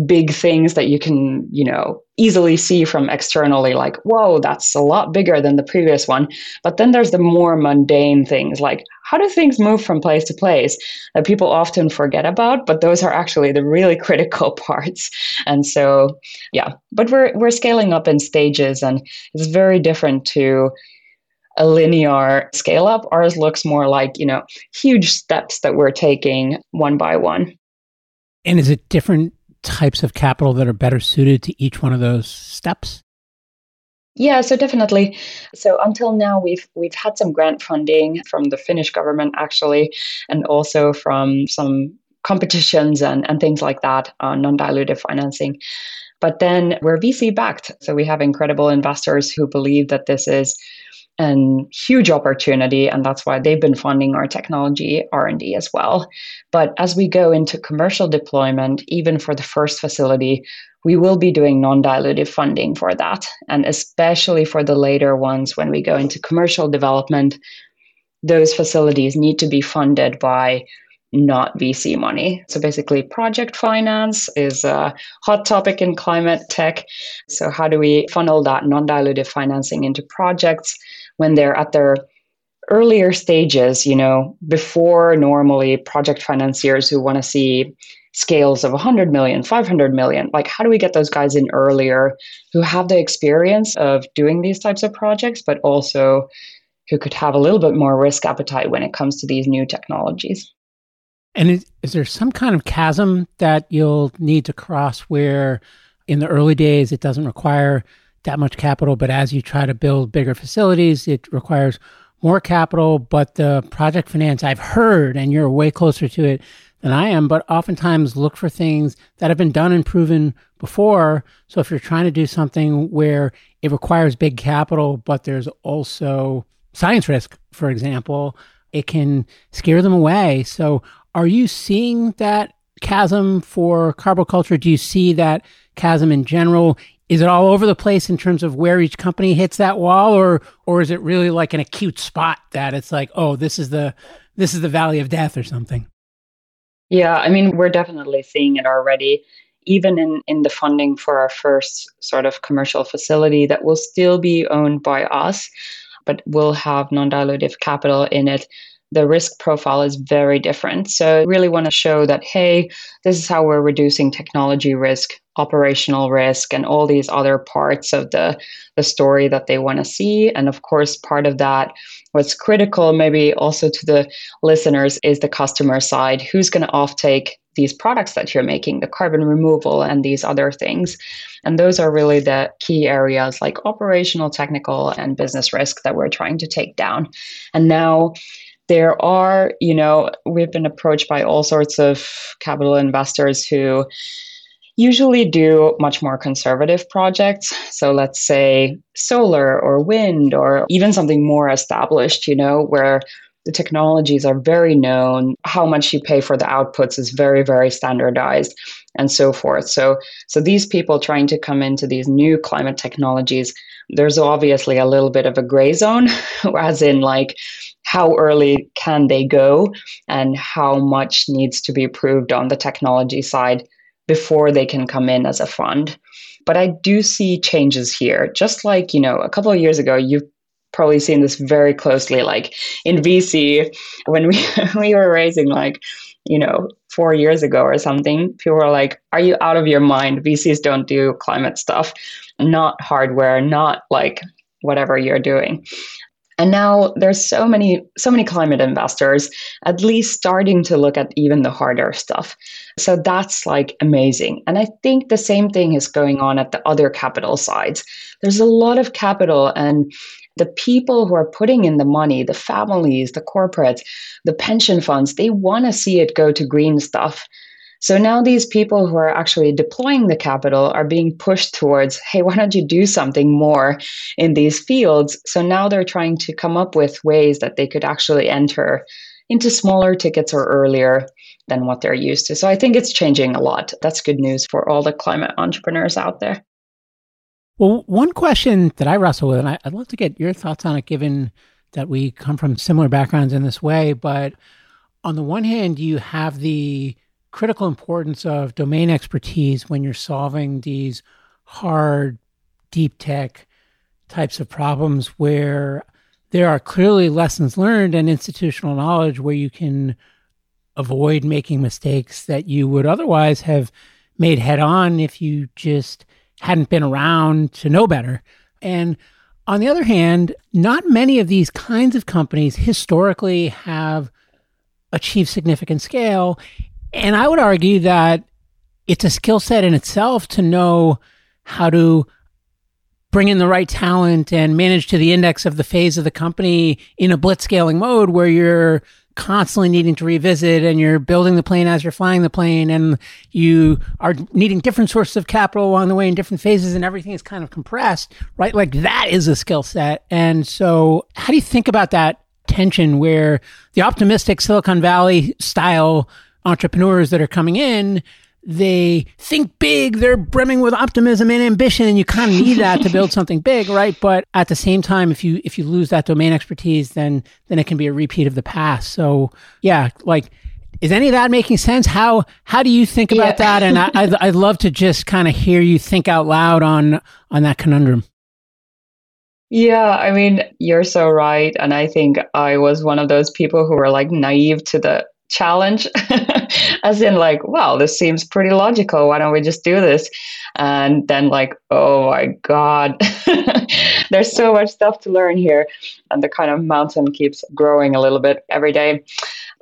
big 0.06 0.32
things 0.32 0.74
that 0.74 0.88
you 0.88 0.98
can, 0.98 1.48
you 1.52 1.64
know, 1.64 2.02
easily 2.18 2.58
see 2.58 2.84
from 2.84 3.10
externally, 3.10 3.74
like, 3.74 3.96
whoa, 4.04 4.40
that's 4.40 4.74
a 4.74 4.80
lot 4.80 5.14
bigger 5.14 5.40
than 5.40 5.56
the 5.56 5.64
previous 5.64 6.08
one. 6.08 6.28
But 6.64 6.78
then 6.78 6.92
there's 6.92 7.12
the 7.12 7.20
more 7.20 7.56
mundane 7.56 8.26
things, 8.26 8.60
like 8.60 8.84
how 9.04 9.18
do 9.18 9.30
things 9.30 9.60
move 9.60 9.84
from 9.84 10.02
place 10.02 10.24
to 10.26 10.34
place 10.34 10.78
that 11.14 11.26
people 11.26 11.48
often 11.48 11.90
forget 11.90 12.26
about, 12.26 12.66
but 12.66 12.82
those 12.82 13.04
are 13.04 13.14
actually 13.14 13.52
the 13.52 13.64
really 13.64 13.96
critical 14.02 14.52
parts. 14.54 15.10
And 15.46 15.66
so, 15.66 16.18
yeah, 16.52 16.74
but 16.92 17.12
we're 17.12 17.32
we're 17.38 17.52
scaling 17.52 17.94
up 17.94 18.08
in 18.08 18.20
stages, 18.20 18.82
and 18.82 19.06
it's 19.34 19.48
very 19.48 19.80
different 19.80 20.26
to 20.28 20.72
a 21.58 21.68
linear 21.68 22.50
scale 22.54 22.88
up. 22.88 23.06
Ours 23.12 23.38
looks 23.38 23.64
more 23.64 23.88
like, 23.88 24.18
you 24.18 24.26
know, 24.26 24.42
huge 24.74 25.12
steps 25.12 25.60
that 25.60 25.76
we're 25.76 25.92
taking 25.92 26.58
one 26.72 26.98
by 26.98 27.16
one. 27.16 27.54
And 28.46 28.60
is 28.60 28.70
it 28.70 28.90
different 28.90 29.34
types 29.64 30.04
of 30.04 30.14
capital 30.14 30.54
that 30.54 30.68
are 30.68 30.74
better 30.74 31.00
suited 31.00 31.42
to 31.44 31.64
each 31.64 31.82
one 31.82 31.94
of 31.94 32.00
those 32.00 32.28
steps? 32.28 33.04
Yeah, 34.16 34.42
so 34.42 34.56
definitely. 34.56 35.18
So 35.56 35.80
until 35.82 36.14
now, 36.14 36.40
we've 36.40 36.68
we've 36.76 36.94
had 36.94 37.18
some 37.18 37.32
grant 37.32 37.64
funding 37.64 38.22
from 38.30 38.46
the 38.46 38.58
Finnish 38.58 38.92
government 38.92 39.34
actually, 39.38 39.92
and 40.30 40.46
also 40.46 40.94
from 40.94 41.48
some 41.48 41.98
competitions 42.24 43.02
and, 43.02 43.28
and 43.30 43.40
things 43.40 43.62
like 43.62 43.82
that 43.82 44.14
on 44.20 44.42
non-dilutive 44.42 45.00
financing. 45.00 45.60
But 46.22 46.40
then 46.40 46.78
we're 46.82 47.00
VC 47.00 47.36
backed, 47.36 47.72
so 47.82 47.94
we 47.94 48.06
have 48.06 48.22
incredible 48.22 48.70
investors 48.70 49.32
who 49.32 49.48
believe 49.48 49.90
that 49.90 50.06
this 50.06 50.28
is 50.28 50.56
and 51.20 51.72
huge 51.72 52.10
opportunity 52.10 52.90
and 52.90 53.06
that's 53.06 53.26
why 53.26 53.40
they've 53.40 53.62
been 53.62 53.76
funding 53.76 54.16
our 54.16 54.26
technology 54.26 55.06
r&d 55.12 55.56
as 55.56 55.70
well 55.74 56.10
but 56.52 56.74
as 56.78 56.96
we 56.96 57.08
go 57.08 57.32
into 57.32 57.58
commercial 57.60 58.08
deployment 58.08 58.84
even 58.88 59.20
for 59.20 59.36
the 59.36 59.44
first 59.44 59.80
facility 59.80 60.44
we 60.84 60.96
will 60.96 61.18
be 61.18 61.32
doing 61.32 61.62
non-dilutive 61.62 62.28
funding 62.28 62.74
for 62.74 62.96
that 62.96 63.28
and 63.48 63.64
especially 63.66 64.44
for 64.44 64.64
the 64.64 64.76
later 64.76 65.16
ones 65.16 65.56
when 65.56 65.70
we 65.70 65.84
go 65.84 65.96
into 65.96 66.20
commercial 66.20 66.68
development 66.68 67.38
those 68.24 68.54
facilities 68.54 69.16
need 69.16 69.38
to 69.38 69.48
be 69.48 69.62
funded 69.62 70.18
by 70.18 70.64
not 71.14 71.58
VC 71.60 71.96
money. 71.96 72.44
So 72.50 72.60
basically, 72.60 73.04
project 73.04 73.56
finance 73.56 74.30
is 74.36 74.64
a 74.64 74.94
hot 75.24 75.46
topic 75.46 75.82
in 75.82 75.96
climate 75.96 76.42
tech. 76.50 76.84
So, 77.30 77.52
how 77.52 77.68
do 77.68 77.78
we 77.78 78.08
funnel 78.10 78.42
that 78.44 78.66
non 78.66 78.88
dilutive 78.88 79.28
financing 79.28 79.84
into 79.84 80.02
projects? 80.10 80.76
When 81.18 81.36
they're 81.36 81.56
at 81.56 81.72
their 81.72 81.96
earlier 82.70 83.12
stages, 83.12 83.86
you 83.86 83.96
know, 83.96 84.38
before 84.48 85.16
normally 85.16 85.78
project 85.78 86.22
financiers 86.22 86.90
who 86.90 87.02
want 87.02 87.18
to 87.18 87.24
see 87.24 87.74
scales 88.14 88.64
of 88.64 88.72
100 88.72 89.12
million, 89.12 89.44
500 89.44 89.94
million, 89.94 90.30
like 90.34 90.48
how 90.48 90.64
do 90.64 90.70
we 90.70 90.78
get 90.78 90.94
those 90.94 91.10
guys 91.10 91.36
in 91.36 91.50
earlier 91.52 92.16
who 92.52 92.62
have 92.62 92.88
the 92.88 93.00
experience 93.00 93.76
of 93.78 94.06
doing 94.16 94.42
these 94.42 94.60
types 94.60 94.84
of 94.84 94.94
projects, 94.94 95.42
but 95.42 95.60
also 95.60 96.28
who 96.90 97.00
could 97.00 97.14
have 97.14 97.34
a 97.34 97.40
little 97.40 97.60
bit 97.60 97.74
more 97.74 97.98
risk 97.98 98.26
appetite 98.26 98.70
when 98.70 98.84
it 98.84 98.94
comes 98.94 99.20
to 99.20 99.28
these 99.28 99.48
new 99.48 99.66
technologies? 99.66 100.54
And 101.36 101.50
is, 101.50 101.66
is 101.82 101.94
there 101.94 102.06
some 102.06 102.32
kind 102.32 102.54
of 102.54 102.66
chasm 102.66 103.28
that 103.40 103.66
you'll 103.70 104.12
need 104.20 104.46
to 104.46 104.54
cross 104.54 105.02
where 105.02 105.62
in 106.08 106.20
the 106.20 106.28
early 106.28 106.54
days 106.54 106.92
it 106.92 107.00
doesn't 107.00 107.26
require 107.26 107.84
that 108.24 108.40
much 108.40 108.58
capital, 108.58 108.96
but 108.96 109.10
as 109.10 109.34
you 109.34 109.42
try 109.42 109.66
to 109.66 109.74
build 109.74 110.12
bigger 110.12 110.36
facilities, 110.36 111.08
it 111.08 111.32
requires 111.32 111.80
more 112.22 112.40
capital. 112.40 113.00
But 113.00 113.36
the 113.36 113.64
project 113.70 114.10
finance 114.10 114.44
I've 114.44 114.60
heard, 114.60 115.18
and 115.18 115.32
you're 115.32 115.50
way 115.50 115.72
closer 115.72 116.08
to 116.08 116.24
it 116.24 116.42
than 116.82 116.92
I 116.92 117.08
am, 117.08 117.28
but 117.28 117.46
oftentimes 117.50 118.18
look 118.18 118.36
for 118.36 118.50
things 118.50 118.96
that 119.18 119.30
have 119.30 119.38
been 119.38 119.52
done 119.52 119.72
and 119.72 119.86
proven 119.86 120.34
before. 120.60 121.24
So 121.48 121.60
if 121.60 121.70
you're 121.70 121.80
trying 121.80 122.06
to 122.06 122.12
do 122.12 122.26
something 122.26 122.92
where 122.92 123.32
it 123.62 123.72
requires 123.72 124.16
big 124.16 124.38
capital, 124.38 124.98
but 124.98 125.24
there's 125.24 125.48
also 125.64 126.46
science 126.74 127.08
risk, 127.08 127.38
for 127.52 127.70
example, 127.70 128.38
it 128.74 128.88
can 128.88 129.26
scare 129.52 129.82
them 129.82 129.94
away. 129.94 130.44
So 130.44 130.82
are 131.16 131.28
you 131.28 131.48
seeing 131.48 132.12
that 132.14 132.54
chasm 132.82 133.40
for 133.40 133.94
culture? 133.94 134.58
Do 134.58 134.70
you 134.70 134.78
see 134.78 135.14
that 135.14 135.46
chasm 135.76 136.12
in 136.12 136.26
general? 136.26 136.78
Is 137.14 137.22
it 137.22 137.28
all 137.28 137.50
over 137.50 137.68
the 137.68 137.76
place 137.76 138.10
in 138.10 138.18
terms 138.18 138.42
of 138.42 138.56
where 138.56 138.82
each 138.82 138.98
company 138.98 139.36
hits 139.36 139.58
that 139.58 139.78
wall, 139.78 140.14
or 140.14 140.42
or 140.66 140.82
is 140.82 140.90
it 140.90 141.00
really 141.02 141.30
like 141.30 141.54
an 141.54 141.60
acute 141.60 142.00
spot 142.00 142.40
that 142.52 142.74
it's 142.74 142.92
like, 142.92 143.12
oh, 143.14 143.36
this 143.36 143.60
is 143.60 143.70
the 143.70 143.94
this 144.36 144.56
is 144.56 144.62
the 144.62 144.70
valley 144.70 145.00
of 145.00 145.10
death 145.10 145.38
or 145.38 145.44
something? 145.44 145.86
Yeah, 146.90 147.18
I 147.18 147.30
mean, 147.30 147.56
we're 147.56 147.70
definitely 147.70 148.24
seeing 148.24 148.56
it 148.56 148.66
already, 148.66 149.24
even 149.64 150.00
in, 150.00 150.22
in 150.26 150.42
the 150.42 150.50
funding 150.50 150.98
for 150.98 151.20
our 151.20 151.30
first 151.30 151.88
sort 152.00 152.26
of 152.26 152.42
commercial 152.42 152.84
facility 152.84 153.46
that 153.46 153.64
will 153.64 153.76
still 153.76 154.18
be 154.18 154.48
owned 154.48 154.82
by 154.82 155.04
us, 155.06 155.52
but 156.06 156.24
will 156.26 156.54
have 156.54 156.92
non 156.92 157.12
dilutive 157.12 157.60
capital 157.60 158.06
in 158.06 158.28
it 158.28 158.48
the 158.94 159.08
risk 159.08 159.40
profile 159.40 159.82
is 159.82 159.96
very 159.96 160.40
different. 160.40 160.90
So, 160.90 161.22
I 161.22 161.24
really 161.24 161.50
want 161.50 161.66
to 161.66 161.72
show 161.72 162.06
that, 162.06 162.24
hey, 162.24 162.70
this 163.04 163.18
is 163.18 163.28
how 163.28 163.44
we're 163.44 163.62
reducing 163.62 164.12
technology 164.12 164.76
risk, 164.76 165.12
operational 165.38 166.12
risk, 166.12 166.54
and 166.54 166.66
all 166.66 166.86
these 166.86 167.10
other 167.10 167.40
parts 167.40 167.94
of 167.94 168.12
the, 168.12 168.38
the 168.76 168.84
story 168.84 169.28
that 169.28 169.48
they 169.48 169.58
want 169.58 169.80
to 169.80 169.86
see. 169.86 170.30
And 170.32 170.48
of 170.48 170.62
course, 170.62 170.96
part 170.98 171.26
of 171.26 171.38
that, 171.40 171.74
what's 172.12 172.36
critical 172.36 172.94
maybe 172.94 173.34
also 173.34 173.70
to 173.70 173.86
the 173.86 174.10
listeners, 174.44 175.00
is 175.04 175.20
the 175.20 175.30
customer 175.30 175.80
side. 175.80 176.22
Who's 176.22 176.50
going 176.50 176.66
to 176.66 176.72
offtake 176.72 177.30
these 177.56 177.74
products 177.74 178.14
that 178.14 178.34
you're 178.34 178.44
making, 178.44 178.80
the 178.80 178.88
carbon 178.88 179.24
removal, 179.24 179.84
and 179.84 180.04
these 180.04 180.24
other 180.24 180.52
things? 180.52 180.98
And 181.44 181.60
those 181.60 181.80
are 181.80 181.92
really 181.92 182.20
the 182.20 182.52
key 182.60 182.88
areas 182.88 183.42
like 183.42 183.58
operational, 183.66 184.30
technical, 184.30 184.90
and 184.90 185.18
business 185.18 185.52
risk 185.52 185.84
that 185.84 185.96
we're 185.96 186.10
trying 186.10 186.38
to 186.38 186.48
take 186.48 186.76
down. 186.76 187.10
And 187.54 187.68
now, 187.68 188.14
there 188.68 189.00
are, 189.02 189.54
you 189.60 189.74
know, 189.74 190.10
we've 190.26 190.52
been 190.52 190.66
approached 190.66 191.10
by 191.10 191.24
all 191.24 191.44
sorts 191.44 191.80
of 191.80 192.08
capital 192.40 192.76
investors 192.76 193.46
who 193.46 193.86
usually 194.76 195.26
do 195.26 195.76
much 195.80 196.02
more 196.02 196.18
conservative 196.18 196.88
projects. 196.90 197.54
So 197.76 197.92
let's 197.92 198.20
say 198.20 198.78
solar 198.96 199.60
or 199.60 199.84
wind 199.84 200.34
or 200.34 200.66
even 200.70 200.94
something 200.94 201.26
more 201.26 201.50
established, 201.50 202.28
you 202.28 202.36
know, 202.36 202.64
where 202.64 203.02
the 203.46 203.52
technologies 203.52 204.26
are 204.26 204.40
very 204.40 204.74
known, 204.74 205.36
how 205.44 205.66
much 205.66 205.92
you 205.94 206.00
pay 206.00 206.22
for 206.22 206.38
the 206.38 206.46
outputs 206.46 206.98
is 206.98 207.10
very, 207.12 207.44
very 207.44 207.70
standardized 207.70 208.58
and 208.98 209.12
so 209.12 209.34
forth. 209.34 209.70
So 209.70 209.98
so 210.28 210.40
these 210.40 210.66
people 210.66 211.00
trying 211.00 211.28
to 211.28 211.38
come 211.38 211.62
into 211.62 211.86
these 211.86 212.08
new 212.08 212.38
climate 212.38 212.78
technologies, 212.78 213.54
there's 213.90 214.18
obviously 214.18 214.78
a 214.78 214.86
little 214.86 215.10
bit 215.10 215.26
of 215.26 215.38
a 215.38 215.44
gray 215.44 215.74
zone, 215.74 216.08
as 216.58 216.82
in 216.82 217.02
like 217.02 217.36
how 217.84 218.16
early 218.16 218.70
can 218.76 219.08
they 219.08 219.26
go 219.26 219.74
and 220.08 220.38
how 220.38 220.80
much 220.80 221.26
needs 221.28 221.62
to 221.62 221.72
be 221.72 221.84
approved 221.84 222.32
on 222.32 222.48
the 222.48 222.56
technology 222.56 223.22
side 223.22 223.68
before 224.08 224.52
they 224.52 224.66
can 224.66 224.88
come 224.88 225.10
in 225.10 225.26
as 225.26 225.40
a 225.40 225.46
fund. 225.46 225.98
But 226.46 226.58
I 226.58 226.68
do 226.82 227.02
see 227.02 227.40
changes 227.40 227.96
here. 227.96 228.32
Just 228.34 228.66
like, 228.66 228.94
you 228.94 229.00
know, 229.00 229.18
a 229.18 229.30
couple 229.30 229.52
of 229.52 229.60
years 229.60 229.80
ago, 229.80 229.96
you've 229.96 230.24
probably 230.74 231.00
seen 231.00 231.22
this 231.22 231.36
very 231.36 231.74
closely, 231.74 232.24
like 232.24 232.54
in 232.84 232.98
VC, 232.98 233.74
when 234.08 234.28
we, 234.28 234.46
we 234.80 234.96
were 234.96 235.12
raising 235.12 235.48
like, 235.48 235.82
you 236.26 236.40
know, 236.40 236.70
four 236.90 237.14
years 237.14 237.44
ago 237.44 237.62
or 237.62 237.78
something, 237.78 238.34
people 238.34 238.58
were 238.58 238.70
like, 238.70 239.02
Are 239.12 239.20
you 239.20 239.36
out 239.42 239.58
of 239.58 239.68
your 239.68 239.80
mind? 239.80 240.24
VCs 240.24 240.62
don't 240.62 240.88
do 240.88 241.14
climate 241.20 241.58
stuff, 241.58 241.94
not 242.40 242.80
hardware, 242.82 243.42
not 243.42 243.84
like 243.90 244.22
whatever 244.62 244.98
you're 244.98 245.20
doing. 245.20 245.66
And 246.38 246.52
now 246.52 246.94
there's 246.96 247.24
so 247.24 247.48
many 247.48 247.84
so 247.98 248.10
many 248.12 248.24
climate 248.24 248.62
investors 248.62 249.30
at 249.66 249.82
least 249.82 250.14
starting 250.14 250.64
to 250.64 250.78
look 250.78 250.98
at 250.98 251.14
even 251.16 251.42
the 251.42 251.52
harder 251.52 251.94
stuff. 251.94 252.36
So 252.78 252.96
that's 252.96 253.46
like 253.46 253.76
amazing. 253.82 254.44
And 254.48 254.58
I 254.58 254.68
think 254.82 255.10
the 255.10 255.18
same 255.18 255.50
thing 255.50 255.74
is 255.74 255.88
going 255.88 256.20
on 256.20 256.40
at 256.40 256.52
the 256.52 256.68
other 256.68 256.90
capital 256.90 257.38
sides. 257.38 257.84
There's 258.22 258.40
a 258.40 258.46
lot 258.46 258.78
of 258.78 258.94
capital 258.94 259.48
and 259.56 259.92
the 260.38 260.46
people 260.46 261.06
who 261.08 261.14
are 261.14 261.26
putting 261.30 261.66
in 261.66 261.78
the 261.78 261.86
money, 261.86 262.24
the 262.24 262.34
families, 262.34 263.12
the 263.12 263.22
corporates, 263.22 263.82
the 264.26 264.34
pension 264.34 264.82
funds, 264.82 265.16
they 265.16 265.30
want 265.30 265.66
to 265.66 265.74
see 265.74 266.00
it 266.00 266.16
go 266.16 266.32
to 266.32 266.46
green 266.46 266.80
stuff. 266.80 267.28
So 267.84 267.98
now 267.98 268.22
these 268.22 268.46
people 268.46 268.88
who 268.88 268.96
are 268.96 269.10
actually 269.10 269.52
deploying 269.52 270.08
the 270.08 270.16
capital 270.16 270.72
are 270.72 270.86
being 270.86 271.18
pushed 271.18 271.54
towards, 271.54 272.00
hey, 272.00 272.22
why 272.22 272.34
don't 272.34 272.56
you 272.56 272.66
do 272.66 272.86
something 272.86 273.30
more 273.30 273.78
in 274.18 274.36
these 274.36 274.58
fields? 274.58 275.18
So 275.26 275.42
now 275.42 275.68
they're 275.68 275.84
trying 275.84 276.16
to 276.20 276.34
come 276.34 276.56
up 276.56 276.78
with 276.78 277.04
ways 277.04 277.40
that 277.40 277.58
they 277.58 277.68
could 277.68 277.84
actually 277.84 278.30
enter 278.30 278.86
into 279.28 279.50
smaller 279.50 279.96
tickets 279.96 280.34
or 280.34 280.46
earlier 280.46 281.06
than 281.50 281.66
what 281.66 281.82
they're 281.82 281.94
used 281.94 282.26
to. 282.28 282.38
So 282.38 282.48
I 282.48 282.56
think 282.56 282.78
it's 282.78 282.94
changing 282.94 283.36
a 283.36 283.42
lot. 283.42 283.74
That's 283.82 284.00
good 284.00 284.18
news 284.18 284.46
for 284.46 284.70
all 284.70 284.82
the 284.82 284.94
climate 284.94 285.34
entrepreneurs 285.38 285.98
out 285.98 286.22
there. 286.22 286.42
Well, 287.58 287.84
one 287.88 288.14
question 288.14 288.72
that 288.78 288.88
I 288.88 288.96
wrestle 288.96 289.28
with, 289.28 289.40
and 289.40 289.50
I'd 289.50 289.74
love 289.74 289.90
to 289.90 289.98
get 289.98 290.18
your 290.18 290.32
thoughts 290.32 290.66
on 290.66 290.78
it, 290.78 290.86
given 290.86 291.34
that 291.74 291.90
we 291.90 292.12
come 292.12 292.38
from 292.38 292.56
similar 292.56 292.88
backgrounds 292.88 293.34
in 293.34 293.44
this 293.44 293.62
way. 293.62 293.92
But 293.92 294.36
on 295.04 295.18
the 295.18 295.24
one 295.24 295.44
hand, 295.44 295.80
you 295.80 295.98
have 295.98 296.40
the 296.40 296.96
critical 297.34 297.68
importance 297.68 298.26
of 298.26 298.54
domain 298.54 298.92
expertise 298.92 299.68
when 299.68 299.84
you're 299.84 299.94
solving 299.94 300.62
these 300.62 301.02
hard, 301.46 302.20
deep 302.70 302.94
tech 303.00 303.48
types 304.08 304.40
of 304.40 304.48
problems 304.48 305.08
where 305.18 305.84
there 306.30 306.48
are 306.48 306.60
clearly 306.60 307.10
lessons 307.10 307.58
learned 307.58 307.96
and 307.96 308.08
institutional 308.08 308.76
knowledge 308.76 309.20
where 309.20 309.34
you 309.34 309.50
can 309.50 309.96
avoid 310.78 311.24
making 311.24 311.60
mistakes 311.60 312.26
that 312.28 312.48
you 312.48 312.68
would 312.68 312.86
otherwise 312.86 313.42
have 313.42 313.72
made 314.20 314.38
head 314.38 314.60
on 314.60 315.00
if 315.00 315.20
you 315.20 315.50
just 315.56 316.06
hadn't 316.40 316.70
been 316.70 316.84
around 316.84 317.52
to 317.52 317.68
know 317.68 317.88
better. 317.88 318.22
And 318.62 318.96
on 319.48 319.60
the 319.60 319.68
other 319.68 319.84
hand, 319.84 320.36
not 320.54 320.88
many 320.88 321.20
of 321.20 321.28
these 321.28 321.50
kinds 321.50 321.96
of 321.96 322.06
companies 322.06 322.58
historically 322.58 323.48
have 323.48 324.12
achieved 324.92 325.30
significant 325.30 325.82
scale. 325.82 326.38
And 326.94 327.16
I 327.16 327.28
would 327.28 327.40
argue 327.40 327.80
that 327.80 328.24
it's 328.88 329.04
a 329.04 329.10
skill 329.10 329.40
set 329.40 329.64
in 329.64 329.74
itself 329.74 330.28
to 330.30 330.42
know 330.42 331.00
how 331.44 331.70
to 331.70 332.06
bring 333.12 333.28
in 333.28 333.38
the 333.38 333.48
right 333.48 333.70
talent 333.70 334.34
and 334.34 334.58
manage 334.58 334.88
to 334.88 334.98
the 334.98 335.14
index 335.14 335.46
of 335.46 335.56
the 335.56 335.64
phase 335.64 335.98
of 335.98 336.04
the 336.04 336.12
company 336.12 336.80
in 336.98 337.12
a 337.12 337.18
blitzscaling 337.18 337.78
mode 337.78 338.10
where 338.10 338.28
you're 338.28 338.82
constantly 339.16 339.70
needing 339.70 339.94
to 339.94 340.04
revisit 340.06 340.64
and 340.64 340.80
you're 340.80 340.98
building 340.98 341.36
the 341.36 341.44
plane 341.44 341.68
as 341.68 341.84
you're 341.84 341.92
flying 341.92 342.24
the 342.24 342.30
plane 342.30 342.72
and 342.72 342.98
you 343.32 343.80
are 344.00 344.16
needing 344.34 344.60
different 344.60 344.90
sources 344.90 345.16
of 345.16 345.28
capital 345.28 345.70
along 345.70 345.88
the 345.88 345.96
way 345.96 346.08
in 346.08 346.16
different 346.16 346.42
phases 346.42 346.74
and 346.74 346.84
everything 346.84 347.12
is 347.12 347.22
kind 347.22 347.44
of 347.44 347.52
compressed, 347.52 348.12
right? 348.38 348.56
Like 348.56 348.72
that 348.82 349.08
is 349.12 349.28
a 349.28 349.36
skill 349.36 349.62
set. 349.62 350.04
And 350.10 350.48
so 350.48 351.06
how 351.14 351.28
do 351.28 351.36
you 351.36 351.42
think 351.42 351.68
about 351.68 351.92
that 351.92 352.22
tension 352.48 352.98
where 352.98 353.40
the 353.74 353.84
optimistic 353.84 354.42
Silicon 354.42 354.82
Valley 354.82 355.36
style 355.40 356.10
entrepreneurs 356.46 357.10
that 357.10 357.22
are 357.22 357.28
coming 357.28 357.56
in, 357.56 358.04
they 358.46 359.06
think 359.18 359.58
big, 359.60 359.98
they're 359.98 360.18
brimming 360.18 360.60
with 360.60 360.74
optimism 360.74 361.32
and 361.32 361.42
ambition, 361.42 361.88
and 361.88 361.98
you 361.98 362.04
kind 362.04 362.32
of 362.32 362.38
need 362.38 362.58
that 362.60 362.82
to 362.82 362.90
build 362.90 363.12
something 363.14 363.40
big, 363.40 363.70
right? 363.70 363.98
But 364.02 364.26
at 364.34 364.50
the 364.50 364.56
same 364.56 364.82
time, 364.82 365.12
if 365.12 365.24
you 365.24 365.40
if 365.46 365.58
you 365.58 365.64
lose 365.64 365.90
that 365.90 366.06
domain 366.06 366.34
expertise, 366.34 366.90
then 366.90 367.24
then 367.48 367.60
it 367.60 367.68
can 367.68 367.78
be 367.78 367.88
a 367.88 367.94
repeat 367.94 368.28
of 368.28 368.36
the 368.36 368.44
past. 368.44 368.92
So 368.92 369.32
yeah, 369.62 369.90
like 370.04 370.30
is 370.82 370.92
any 370.92 371.08
of 371.08 371.14
that 371.14 371.32
making 371.32 371.58
sense? 371.58 371.86
How 371.86 372.26
how 372.44 372.64
do 372.64 372.70
you 372.70 372.86
think 372.86 373.14
about 373.14 373.40
yeah. 373.40 373.60
that? 373.60 373.64
And 373.64 373.80
I, 373.80 373.92
I'd, 373.94 374.14
I'd 374.16 374.36
love 374.36 374.58
to 374.60 374.72
just 374.72 375.06
kind 375.06 375.28
of 375.30 375.36
hear 375.36 375.62
you 375.62 375.80
think 375.80 376.10
out 376.10 376.28
loud 376.28 376.62
on 376.64 377.00
on 377.32 377.44
that 377.44 377.58
conundrum. 377.58 378.04
Yeah, 379.50 379.98
I 379.98 380.12
mean, 380.12 380.42
you're 380.60 380.84
so 380.84 381.08
right. 381.08 381.56
And 381.60 381.74
I 381.74 381.88
think 381.88 382.18
I 382.34 382.58
was 382.58 382.84
one 382.84 382.98
of 382.98 383.08
those 383.08 383.30
people 383.30 383.68
who 383.68 383.76
were 383.76 383.92
like 383.92 384.10
naive 384.10 384.64
to 384.66 384.80
the 384.80 385.08
challenge 385.30 385.88
as 386.84 387.02
in 387.02 387.16
like 387.16 387.44
wow 387.48 387.76
this 387.78 387.98
seems 387.98 388.24
pretty 388.24 388.52
logical. 388.52 389.08
Why 389.08 389.20
don't 389.20 389.34
we 389.34 389.42
just 389.42 389.64
do 389.64 389.80
this? 389.80 390.10
And 390.56 391.08
then 391.08 391.30
like 391.30 391.56
oh 391.72 392.10
my 392.10 392.28
god. 392.42 393.02
There's 394.12 394.32
so 394.32 394.54
much 394.54 394.70
stuff 394.70 395.00
to 395.02 395.10
learn 395.10 395.38
here 395.38 395.68
and 396.12 396.22
the 396.22 396.30
kind 396.30 396.52
of 396.52 396.64
mountain 396.64 397.12
keeps 397.12 397.44
growing 397.56 397.96
a 397.96 398.02
little 398.02 398.20
bit 398.20 398.46
every 398.50 398.72
day. 398.72 399.04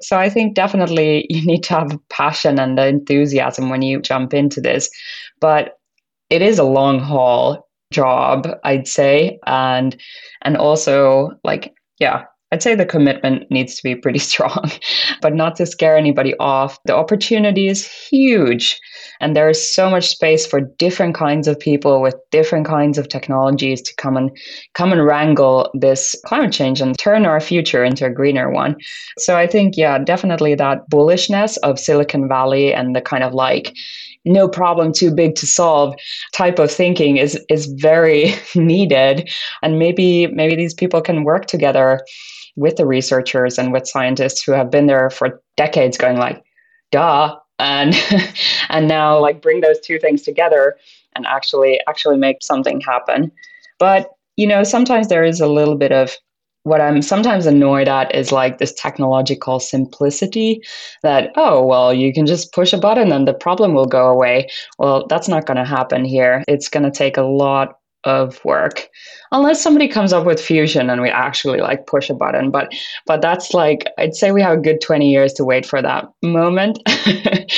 So 0.02 0.17
i 0.17 0.30
think 0.30 0.56
definitely 0.56 1.26
you 1.30 1.45
need 1.45 1.63
to 1.63 1.74
have 1.76 2.00
passion 2.10 2.60
and 2.60 2.78
enthusiasm 2.80 3.69
when 3.69 3.82
you 3.82 4.02
jump 4.02 4.34
into 4.34 4.62
this. 4.62 4.89
But 5.39 5.78
it 6.30 6.41
is 6.41 6.60
a 6.60 6.63
long 6.63 7.00
haul 7.00 7.67
job, 7.91 8.47
I'd 8.63 8.88
say. 8.88 9.39
And 9.45 9.95
and 10.41 10.58
also 10.58 11.32
like, 11.43 11.74
yeah, 12.00 12.26
I'd 12.53 12.61
say 12.61 12.75
the 12.75 12.85
commitment 12.85 13.49
needs 13.49 13.75
to 13.75 13.83
be 13.83 13.95
pretty 13.95 14.19
strong, 14.31 14.69
but 15.21 15.33
not 15.33 15.55
to 15.55 15.65
scare 15.65 15.95
anybody 15.95 16.35
off. 16.37 16.77
The 16.85 16.95
opportunity 16.95 17.67
is 17.67 17.87
huge. 17.87 18.79
And 19.21 19.35
there's 19.35 19.61
so 19.61 19.89
much 19.89 20.09
space 20.09 20.45
for 20.45 20.61
different 20.61 21.15
kinds 21.15 21.47
of 21.47 21.59
people 21.59 22.01
with 22.01 22.15
different 22.31 22.65
kinds 22.65 22.97
of 22.97 23.07
technologies 23.07 23.81
to 23.83 23.95
come 23.95 24.17
and 24.17 24.31
come 24.73 24.91
and 24.91 25.05
wrangle 25.05 25.69
this 25.73 26.15
climate 26.25 26.51
change 26.51 26.81
and 26.81 26.97
turn 26.97 27.25
our 27.25 27.39
future 27.39 27.83
into 27.83 28.05
a 28.05 28.09
greener 28.09 28.51
one. 28.51 28.75
So 29.17 29.37
I 29.37 29.47
think, 29.47 29.77
yeah, 29.77 29.97
definitely 29.99 30.55
that 30.55 30.89
bullishness 30.89 31.57
of 31.63 31.79
Silicon 31.79 32.27
Valley 32.27 32.73
and 32.73 32.95
the 32.95 33.01
kind 33.01 33.23
of 33.23 33.33
like 33.33 33.75
no 34.25 34.47
problem 34.47 34.93
too 34.93 35.11
big 35.13 35.35
to 35.35 35.47
solve 35.47 35.95
type 36.33 36.59
of 36.59 36.71
thinking 36.71 37.17
is 37.17 37.39
is 37.49 37.65
very 37.77 38.35
needed. 38.55 39.29
And 39.61 39.79
maybe 39.79 40.27
maybe 40.27 40.55
these 40.55 40.73
people 40.73 41.01
can 41.01 41.23
work 41.23 41.45
together 41.45 42.01
with 42.55 42.75
the 42.75 42.85
researchers 42.85 43.57
and 43.57 43.71
with 43.71 43.87
scientists 43.87 44.43
who 44.43 44.51
have 44.51 44.71
been 44.71 44.87
there 44.87 45.09
for 45.09 45.41
decades 45.57 45.97
going 45.97 46.17
like 46.17 46.43
duh 46.91 47.35
and 47.59 47.95
and 48.69 48.87
now 48.87 49.19
like 49.19 49.41
bring 49.41 49.61
those 49.61 49.79
two 49.79 49.99
things 49.99 50.21
together 50.21 50.77
and 51.15 51.25
actually 51.25 51.79
actually 51.87 52.17
make 52.17 52.37
something 52.41 52.81
happen. 52.81 53.31
But 53.79 54.09
you 54.37 54.47
know 54.47 54.63
sometimes 54.63 55.07
there 55.07 55.23
is 55.23 55.39
a 55.39 55.47
little 55.47 55.75
bit 55.75 55.91
of 55.91 56.15
what 56.63 56.79
i'm 56.79 57.01
sometimes 57.01 57.47
annoyed 57.47 57.87
at 57.87 58.13
is 58.13 58.31
like 58.31 58.59
this 58.59 58.73
technological 58.73 59.59
simplicity 59.59 60.61
that 61.01 61.31
oh 61.35 61.65
well 61.65 61.91
you 61.93 62.13
can 62.13 62.25
just 62.25 62.53
push 62.53 62.71
a 62.71 62.77
button 62.77 63.11
and 63.11 63.27
the 63.27 63.33
problem 63.33 63.73
will 63.73 63.87
go 63.87 64.07
away. 64.07 64.47
Well 64.77 65.07
that's 65.07 65.27
not 65.27 65.45
going 65.45 65.57
to 65.57 65.65
happen 65.65 66.05
here. 66.05 66.43
It's 66.47 66.69
going 66.69 66.83
to 66.83 66.91
take 66.91 67.17
a 67.17 67.23
lot 67.23 67.77
of 68.03 68.43
work 68.43 68.89
unless 69.32 69.62
somebody 69.62 69.88
comes 69.88 70.13
up 70.13 70.26
with 70.26 70.41
fusion 70.41 70.89
and 70.89 71.02
we 71.02 71.10
actually 71.10 71.60
like 71.60 71.88
push 71.88 72.10
a 72.10 72.13
button 72.13 72.52
but 72.52 72.72
but 73.06 73.22
that's 73.22 73.54
like 73.54 73.86
i'd 73.98 74.15
say 74.15 74.32
we 74.32 74.41
have 74.41 74.58
a 74.58 74.62
good 74.62 74.82
20 74.82 75.10
years 75.10 75.34
to 75.34 75.46
wait 75.46 75.65
for 75.65 75.82
that 75.82 76.06
moment. 76.22 76.80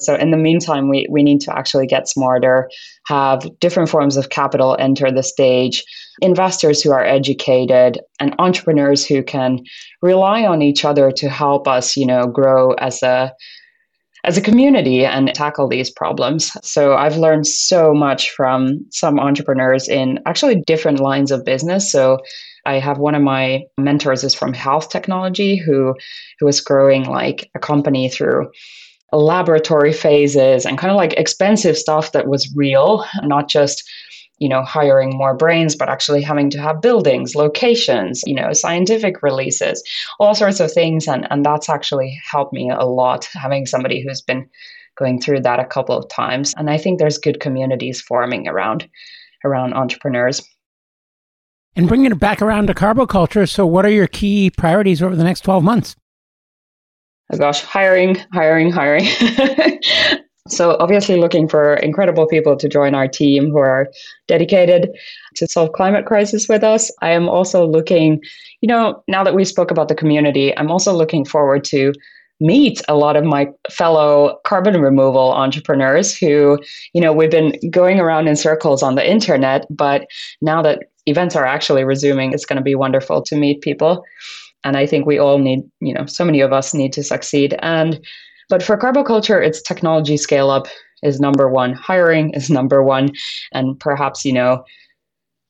So 0.00 0.14
in 0.14 0.30
the 0.30 0.38
meantime 0.38 0.88
we 0.88 1.06
we 1.10 1.22
need 1.22 1.40
to 1.42 1.56
actually 1.56 1.86
get 1.86 2.08
smarter 2.08 2.70
have 3.06 3.46
different 3.60 3.90
forms 3.90 4.16
of 4.16 4.30
capital 4.30 4.76
enter 4.78 5.10
the 5.12 5.22
stage 5.22 5.84
investors 6.22 6.82
who 6.82 6.90
are 6.90 7.04
educated 7.04 8.00
and 8.18 8.34
entrepreneurs 8.38 9.04
who 9.04 9.22
can 9.22 9.60
rely 10.00 10.44
on 10.44 10.62
each 10.62 10.84
other 10.86 11.10
to 11.12 11.28
help 11.28 11.68
us 11.68 11.96
you 11.96 12.06
know 12.06 12.26
grow 12.26 12.72
as 12.72 13.02
a 13.02 13.30
as 14.24 14.36
a 14.36 14.42
community 14.42 15.04
and 15.04 15.32
tackle 15.34 15.68
these 15.68 15.90
problems. 15.90 16.52
So 16.62 16.94
I've 16.94 17.16
learned 17.16 17.46
so 17.46 17.94
much 17.94 18.30
from 18.30 18.84
some 18.90 19.18
entrepreneurs 19.18 19.88
in 19.88 20.18
actually 20.26 20.62
different 20.66 21.00
lines 21.00 21.30
of 21.30 21.44
business. 21.44 21.90
So 21.90 22.18
I 22.66 22.78
have 22.78 22.98
one 22.98 23.14
of 23.14 23.22
my 23.22 23.64
mentors 23.78 24.24
is 24.24 24.34
from 24.34 24.52
health 24.52 24.90
technology 24.90 25.56
who 25.56 25.94
who 26.38 26.46
is 26.46 26.60
growing 26.60 27.04
like 27.04 27.50
a 27.54 27.58
company 27.58 28.08
through 28.08 28.50
laboratory 29.12 29.92
phases 29.92 30.64
and 30.64 30.78
kind 30.78 30.90
of 30.90 30.96
like 30.96 31.14
expensive 31.14 31.76
stuff 31.76 32.12
that 32.12 32.28
was 32.28 32.52
real, 32.54 33.04
not 33.22 33.48
just 33.48 33.82
you 34.40 34.48
know 34.48 34.64
hiring 34.64 35.16
more 35.16 35.34
brains 35.36 35.76
but 35.76 35.88
actually 35.88 36.22
having 36.22 36.50
to 36.50 36.60
have 36.60 36.82
buildings 36.82 37.34
locations 37.34 38.22
you 38.26 38.34
know 38.34 38.52
scientific 38.52 39.22
releases 39.22 39.82
all 40.18 40.34
sorts 40.34 40.60
of 40.60 40.72
things. 40.72 41.06
And 41.06 41.26
and 41.30 41.44
that's 41.44 41.68
actually 41.68 42.20
helped 42.30 42.52
me 42.52 42.70
a 42.70 42.84
lot 42.84 43.28
having 43.32 43.66
somebody 43.66 44.02
who's 44.02 44.20
been 44.20 44.48
going 44.96 45.20
through 45.20 45.40
that 45.40 45.60
a 45.60 45.64
couple 45.64 45.96
of 45.96 46.08
times. 46.08 46.54
And 46.56 46.70
i 46.70 46.76
think 46.78 46.98
there's 46.98 47.18
good 47.18 47.40
communities 47.40 48.00
forming 48.00 48.48
around 48.48 48.88
around 49.44 49.74
entrepreneurs. 49.74 50.42
And 51.76 51.88
bringing 51.88 52.10
it 52.10 52.18
back 52.18 52.42
around 52.42 52.66
to 52.66 52.74
carboculture 52.74 53.48
so 53.48 53.64
what 53.66 53.86
are 53.86 53.90
your 53.90 54.08
key 54.08 54.50
priorities 54.50 55.02
over 55.02 55.14
the 55.14 55.24
next 55.24 55.42
12 55.42 55.62
months? 55.62 55.96
Oh 57.32 57.38
gosh 57.38 57.62
hiring 57.62 58.16
hiring 58.32 58.72
hiring 58.72 59.06
So, 60.48 60.76
obviously, 60.80 61.20
looking 61.20 61.48
for 61.48 61.74
incredible 61.74 62.26
people 62.26 62.56
to 62.56 62.68
join 62.68 62.94
our 62.94 63.06
team 63.06 63.50
who 63.50 63.58
are 63.58 63.90
dedicated 64.26 64.90
to 65.36 65.46
solve 65.46 65.72
climate 65.72 66.06
crisis 66.06 66.48
with 66.48 66.64
us. 66.64 66.90
I 67.02 67.10
am 67.10 67.28
also 67.28 67.66
looking, 67.66 68.20
you 68.60 68.66
know, 68.66 69.02
now 69.06 69.22
that 69.22 69.34
we 69.34 69.44
spoke 69.44 69.70
about 69.70 69.88
the 69.88 69.94
community, 69.94 70.56
I'm 70.56 70.70
also 70.70 70.94
looking 70.94 71.24
forward 71.24 71.64
to 71.64 71.92
meet 72.40 72.80
a 72.88 72.96
lot 72.96 73.16
of 73.16 73.24
my 73.24 73.48
fellow 73.70 74.40
carbon 74.44 74.80
removal 74.80 75.32
entrepreneurs 75.32 76.16
who, 76.16 76.58
you 76.94 77.00
know, 77.00 77.12
we've 77.12 77.30
been 77.30 77.54
going 77.70 78.00
around 78.00 78.26
in 78.26 78.34
circles 78.34 78.82
on 78.82 78.94
the 78.94 79.08
internet, 79.08 79.66
but 79.68 80.06
now 80.40 80.62
that 80.62 80.84
events 81.06 81.36
are 81.36 81.44
actually 81.44 81.84
resuming, 81.84 82.32
it's 82.32 82.46
going 82.46 82.56
to 82.56 82.62
be 82.62 82.74
wonderful 82.74 83.20
to 83.22 83.36
meet 83.36 83.60
people. 83.60 84.02
And 84.64 84.76
I 84.76 84.86
think 84.86 85.06
we 85.06 85.18
all 85.18 85.38
need, 85.38 85.60
you 85.80 85.92
know, 85.92 86.06
so 86.06 86.24
many 86.24 86.40
of 86.40 86.52
us 86.52 86.74
need 86.74 86.92
to 86.94 87.02
succeed. 87.02 87.56
And 87.60 88.00
but 88.50 88.62
for 88.62 88.76
carboculture, 88.76 89.44
it's 89.44 89.62
technology 89.62 90.16
scale 90.16 90.50
up 90.50 90.66
is 91.02 91.20
number 91.20 91.48
one, 91.48 91.72
hiring 91.72 92.34
is 92.34 92.50
number 92.58 92.82
one, 92.82 93.12
and 93.52 93.78
perhaps, 93.80 94.24
you 94.24 94.32
know, 94.32 94.64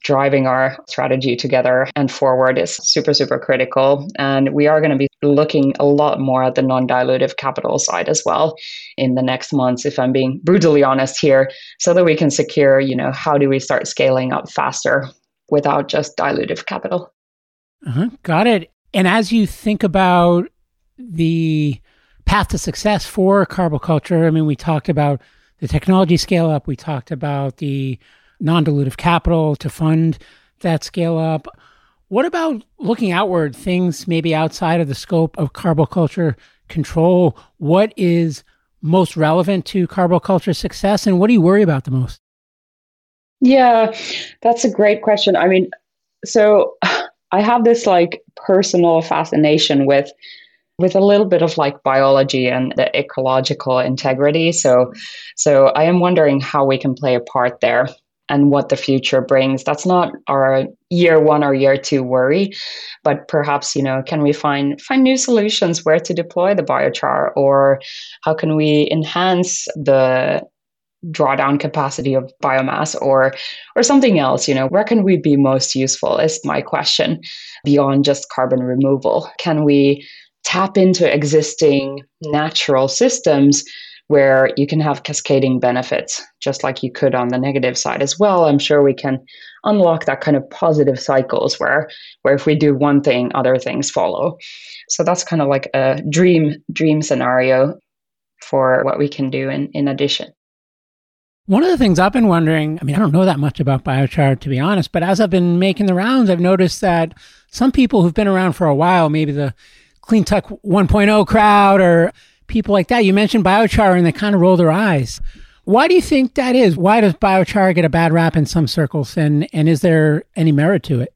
driving 0.02 0.46
our 0.46 0.78
strategy 0.88 1.36
together 1.36 1.86
and 1.94 2.10
forward 2.10 2.56
is 2.56 2.76
super, 2.76 3.12
super 3.12 3.38
critical. 3.38 4.08
And 4.18 4.54
we 4.54 4.66
are 4.66 4.80
going 4.80 4.92
to 4.92 4.96
be 4.96 5.08
looking 5.22 5.74
a 5.78 5.84
lot 5.84 6.20
more 6.20 6.42
at 6.42 6.54
the 6.54 6.62
non 6.62 6.86
dilutive 6.86 7.36
capital 7.36 7.78
side 7.78 8.08
as 8.08 8.22
well 8.24 8.56
in 8.96 9.14
the 9.14 9.22
next 9.22 9.52
months, 9.52 9.84
if 9.84 9.98
I'm 9.98 10.12
being 10.12 10.40
brutally 10.42 10.82
honest 10.82 11.20
here, 11.20 11.50
so 11.78 11.92
that 11.92 12.04
we 12.04 12.16
can 12.16 12.30
secure, 12.30 12.80
you 12.80 12.96
know, 12.96 13.12
how 13.12 13.36
do 13.36 13.48
we 13.48 13.58
start 13.58 13.86
scaling 13.86 14.32
up 14.32 14.50
faster 14.50 15.08
without 15.50 15.88
just 15.88 16.16
dilutive 16.16 16.66
capital. 16.66 17.12
Uh-huh. 17.86 18.10
Got 18.22 18.46
it. 18.46 18.70
And 18.94 19.06
as 19.06 19.32
you 19.32 19.46
think 19.46 19.82
about 19.82 20.48
the 20.98 21.80
path 22.30 22.46
to 22.46 22.58
success 22.58 23.04
for 23.04 23.44
carboculture. 23.44 24.24
I 24.24 24.30
mean, 24.30 24.46
we 24.46 24.54
talked 24.54 24.88
about 24.88 25.20
the 25.58 25.66
technology 25.66 26.16
scale 26.16 26.48
up, 26.48 26.68
we 26.68 26.76
talked 26.76 27.10
about 27.10 27.56
the 27.56 27.98
non 28.38 28.64
dilutive 28.64 28.96
capital 28.96 29.56
to 29.56 29.68
fund 29.68 30.16
that 30.60 30.84
scale 30.84 31.18
up. 31.18 31.48
What 32.06 32.26
about 32.26 32.62
looking 32.78 33.10
outward, 33.10 33.56
things 33.56 34.06
maybe 34.06 34.32
outside 34.32 34.80
of 34.80 34.86
the 34.86 34.94
scope 34.94 35.36
of 35.38 35.54
carboculture 35.54 36.36
control? 36.68 37.36
What 37.56 37.92
is 37.96 38.44
most 38.80 39.16
relevant 39.16 39.66
to 39.66 39.88
carboculture 39.88 40.54
success, 40.54 41.08
and 41.08 41.18
what 41.18 41.26
do 41.26 41.32
you 41.32 41.42
worry 41.42 41.62
about 41.62 41.82
the 41.82 41.90
most? 41.90 42.20
Yeah, 43.40 43.92
that's 44.40 44.64
a 44.64 44.70
great 44.70 45.02
question. 45.02 45.34
I 45.34 45.48
mean, 45.48 45.68
so 46.24 46.76
I 47.32 47.40
have 47.40 47.64
this 47.64 47.88
like 47.88 48.22
personal 48.36 49.02
fascination 49.02 49.84
with 49.84 50.12
with 50.80 50.96
a 50.96 51.00
little 51.00 51.26
bit 51.26 51.42
of 51.42 51.58
like 51.58 51.82
biology 51.82 52.48
and 52.48 52.72
the 52.76 52.96
ecological 52.98 53.78
integrity. 53.78 54.50
So, 54.50 54.92
so 55.36 55.66
I 55.68 55.84
am 55.84 56.00
wondering 56.00 56.40
how 56.40 56.64
we 56.64 56.78
can 56.78 56.94
play 56.94 57.14
a 57.14 57.20
part 57.20 57.60
there 57.60 57.88
and 58.30 58.50
what 58.50 58.68
the 58.68 58.76
future 58.76 59.20
brings. 59.20 59.64
That's 59.64 59.84
not 59.84 60.12
our 60.28 60.64
year 60.88 61.20
one 61.20 61.44
or 61.44 61.52
year 61.52 61.76
two 61.76 62.02
worry, 62.02 62.52
but 63.02 63.28
perhaps 63.28 63.76
you 63.76 63.82
know, 63.82 64.02
can 64.06 64.22
we 64.22 64.32
find 64.32 64.80
find 64.80 65.02
new 65.02 65.16
solutions 65.16 65.84
where 65.84 65.98
to 65.98 66.14
deploy 66.14 66.54
the 66.54 66.62
biochar, 66.62 67.32
or 67.36 67.80
how 68.22 68.32
can 68.32 68.56
we 68.56 68.88
enhance 68.90 69.66
the 69.74 70.42
drawdown 71.06 71.58
capacity 71.58 72.14
of 72.14 72.30
biomass 72.42 72.94
or 73.00 73.34
or 73.74 73.82
something 73.82 74.18
else 74.18 74.46
you 74.46 74.54
know 74.54 74.66
where 74.66 74.84
can 74.84 75.02
we 75.02 75.16
be 75.16 75.34
most 75.34 75.74
useful 75.74 76.18
is 76.18 76.38
my 76.44 76.60
question 76.60 77.18
beyond 77.64 78.04
just 78.04 78.28
carbon 78.28 78.62
removal 78.62 79.30
can 79.38 79.64
we 79.64 80.06
tap 80.44 80.76
into 80.76 81.12
existing 81.12 82.02
natural 82.22 82.88
systems 82.88 83.64
where 84.10 84.50
you 84.56 84.66
can 84.66 84.80
have 84.80 85.04
cascading 85.04 85.60
benefits, 85.60 86.20
just 86.40 86.64
like 86.64 86.82
you 86.82 86.90
could 86.90 87.14
on 87.14 87.28
the 87.28 87.38
negative 87.38 87.78
side 87.78 88.02
as 88.02 88.18
well. 88.18 88.46
I'm 88.46 88.58
sure 88.58 88.82
we 88.82 88.92
can 88.92 89.24
unlock 89.62 90.06
that 90.06 90.20
kind 90.20 90.36
of 90.36 90.50
positive 90.50 90.98
cycles 90.98 91.60
where 91.60 91.88
where 92.22 92.34
if 92.34 92.44
we 92.44 92.56
do 92.56 92.74
one 92.74 93.02
thing, 93.02 93.30
other 93.36 93.56
things 93.56 93.88
follow. 93.88 94.36
So 94.88 95.04
that's 95.04 95.22
kind 95.22 95.40
of 95.40 95.46
like 95.46 95.70
a 95.74 96.02
dream 96.10 96.56
dream 96.72 97.02
scenario 97.02 97.78
for 98.42 98.82
what 98.82 98.98
we 98.98 99.08
can 99.08 99.30
do 99.30 99.48
in, 99.48 99.68
in 99.74 99.86
addition. 99.86 100.32
One 101.46 101.62
of 101.62 101.70
the 101.70 101.78
things 101.78 102.00
I've 102.00 102.12
been 102.12 102.26
wondering, 102.26 102.80
I 102.80 102.84
mean, 102.84 102.96
I 102.96 102.98
don't 102.98 103.12
know 103.12 103.24
that 103.24 103.38
much 103.38 103.60
about 103.60 103.84
biochar 103.84 104.40
to 104.40 104.48
be 104.48 104.58
honest, 104.58 104.90
but 104.90 105.04
as 105.04 105.20
I've 105.20 105.30
been 105.30 105.60
making 105.60 105.86
the 105.86 105.94
rounds, 105.94 106.30
I've 106.30 106.40
noticed 106.40 106.80
that 106.80 107.14
some 107.52 107.70
people 107.70 108.02
who've 108.02 108.14
been 108.14 108.26
around 108.26 108.54
for 108.54 108.66
a 108.66 108.74
while, 108.74 109.08
maybe 109.08 109.30
the 109.30 109.54
Clean 110.10 110.24
Tech 110.24 110.46
1.0 110.46 111.24
crowd 111.28 111.80
or 111.80 112.12
people 112.48 112.72
like 112.72 112.88
that. 112.88 113.04
You 113.04 113.14
mentioned 113.14 113.44
biochar 113.44 113.96
and 113.96 114.04
they 114.04 114.10
kind 114.10 114.34
of 114.34 114.40
roll 114.40 114.56
their 114.56 114.72
eyes. 114.72 115.20
Why 115.62 115.86
do 115.86 115.94
you 115.94 116.02
think 116.02 116.34
that 116.34 116.56
is? 116.56 116.76
Why 116.76 117.00
does 117.00 117.12
biochar 117.12 117.72
get 117.76 117.84
a 117.84 117.88
bad 117.88 118.12
rap 118.12 118.36
in 118.36 118.44
some 118.44 118.66
circles? 118.66 119.16
And, 119.16 119.46
and 119.52 119.68
is 119.68 119.82
there 119.82 120.24
any 120.34 120.50
merit 120.50 120.82
to 120.84 121.00
it? 121.00 121.14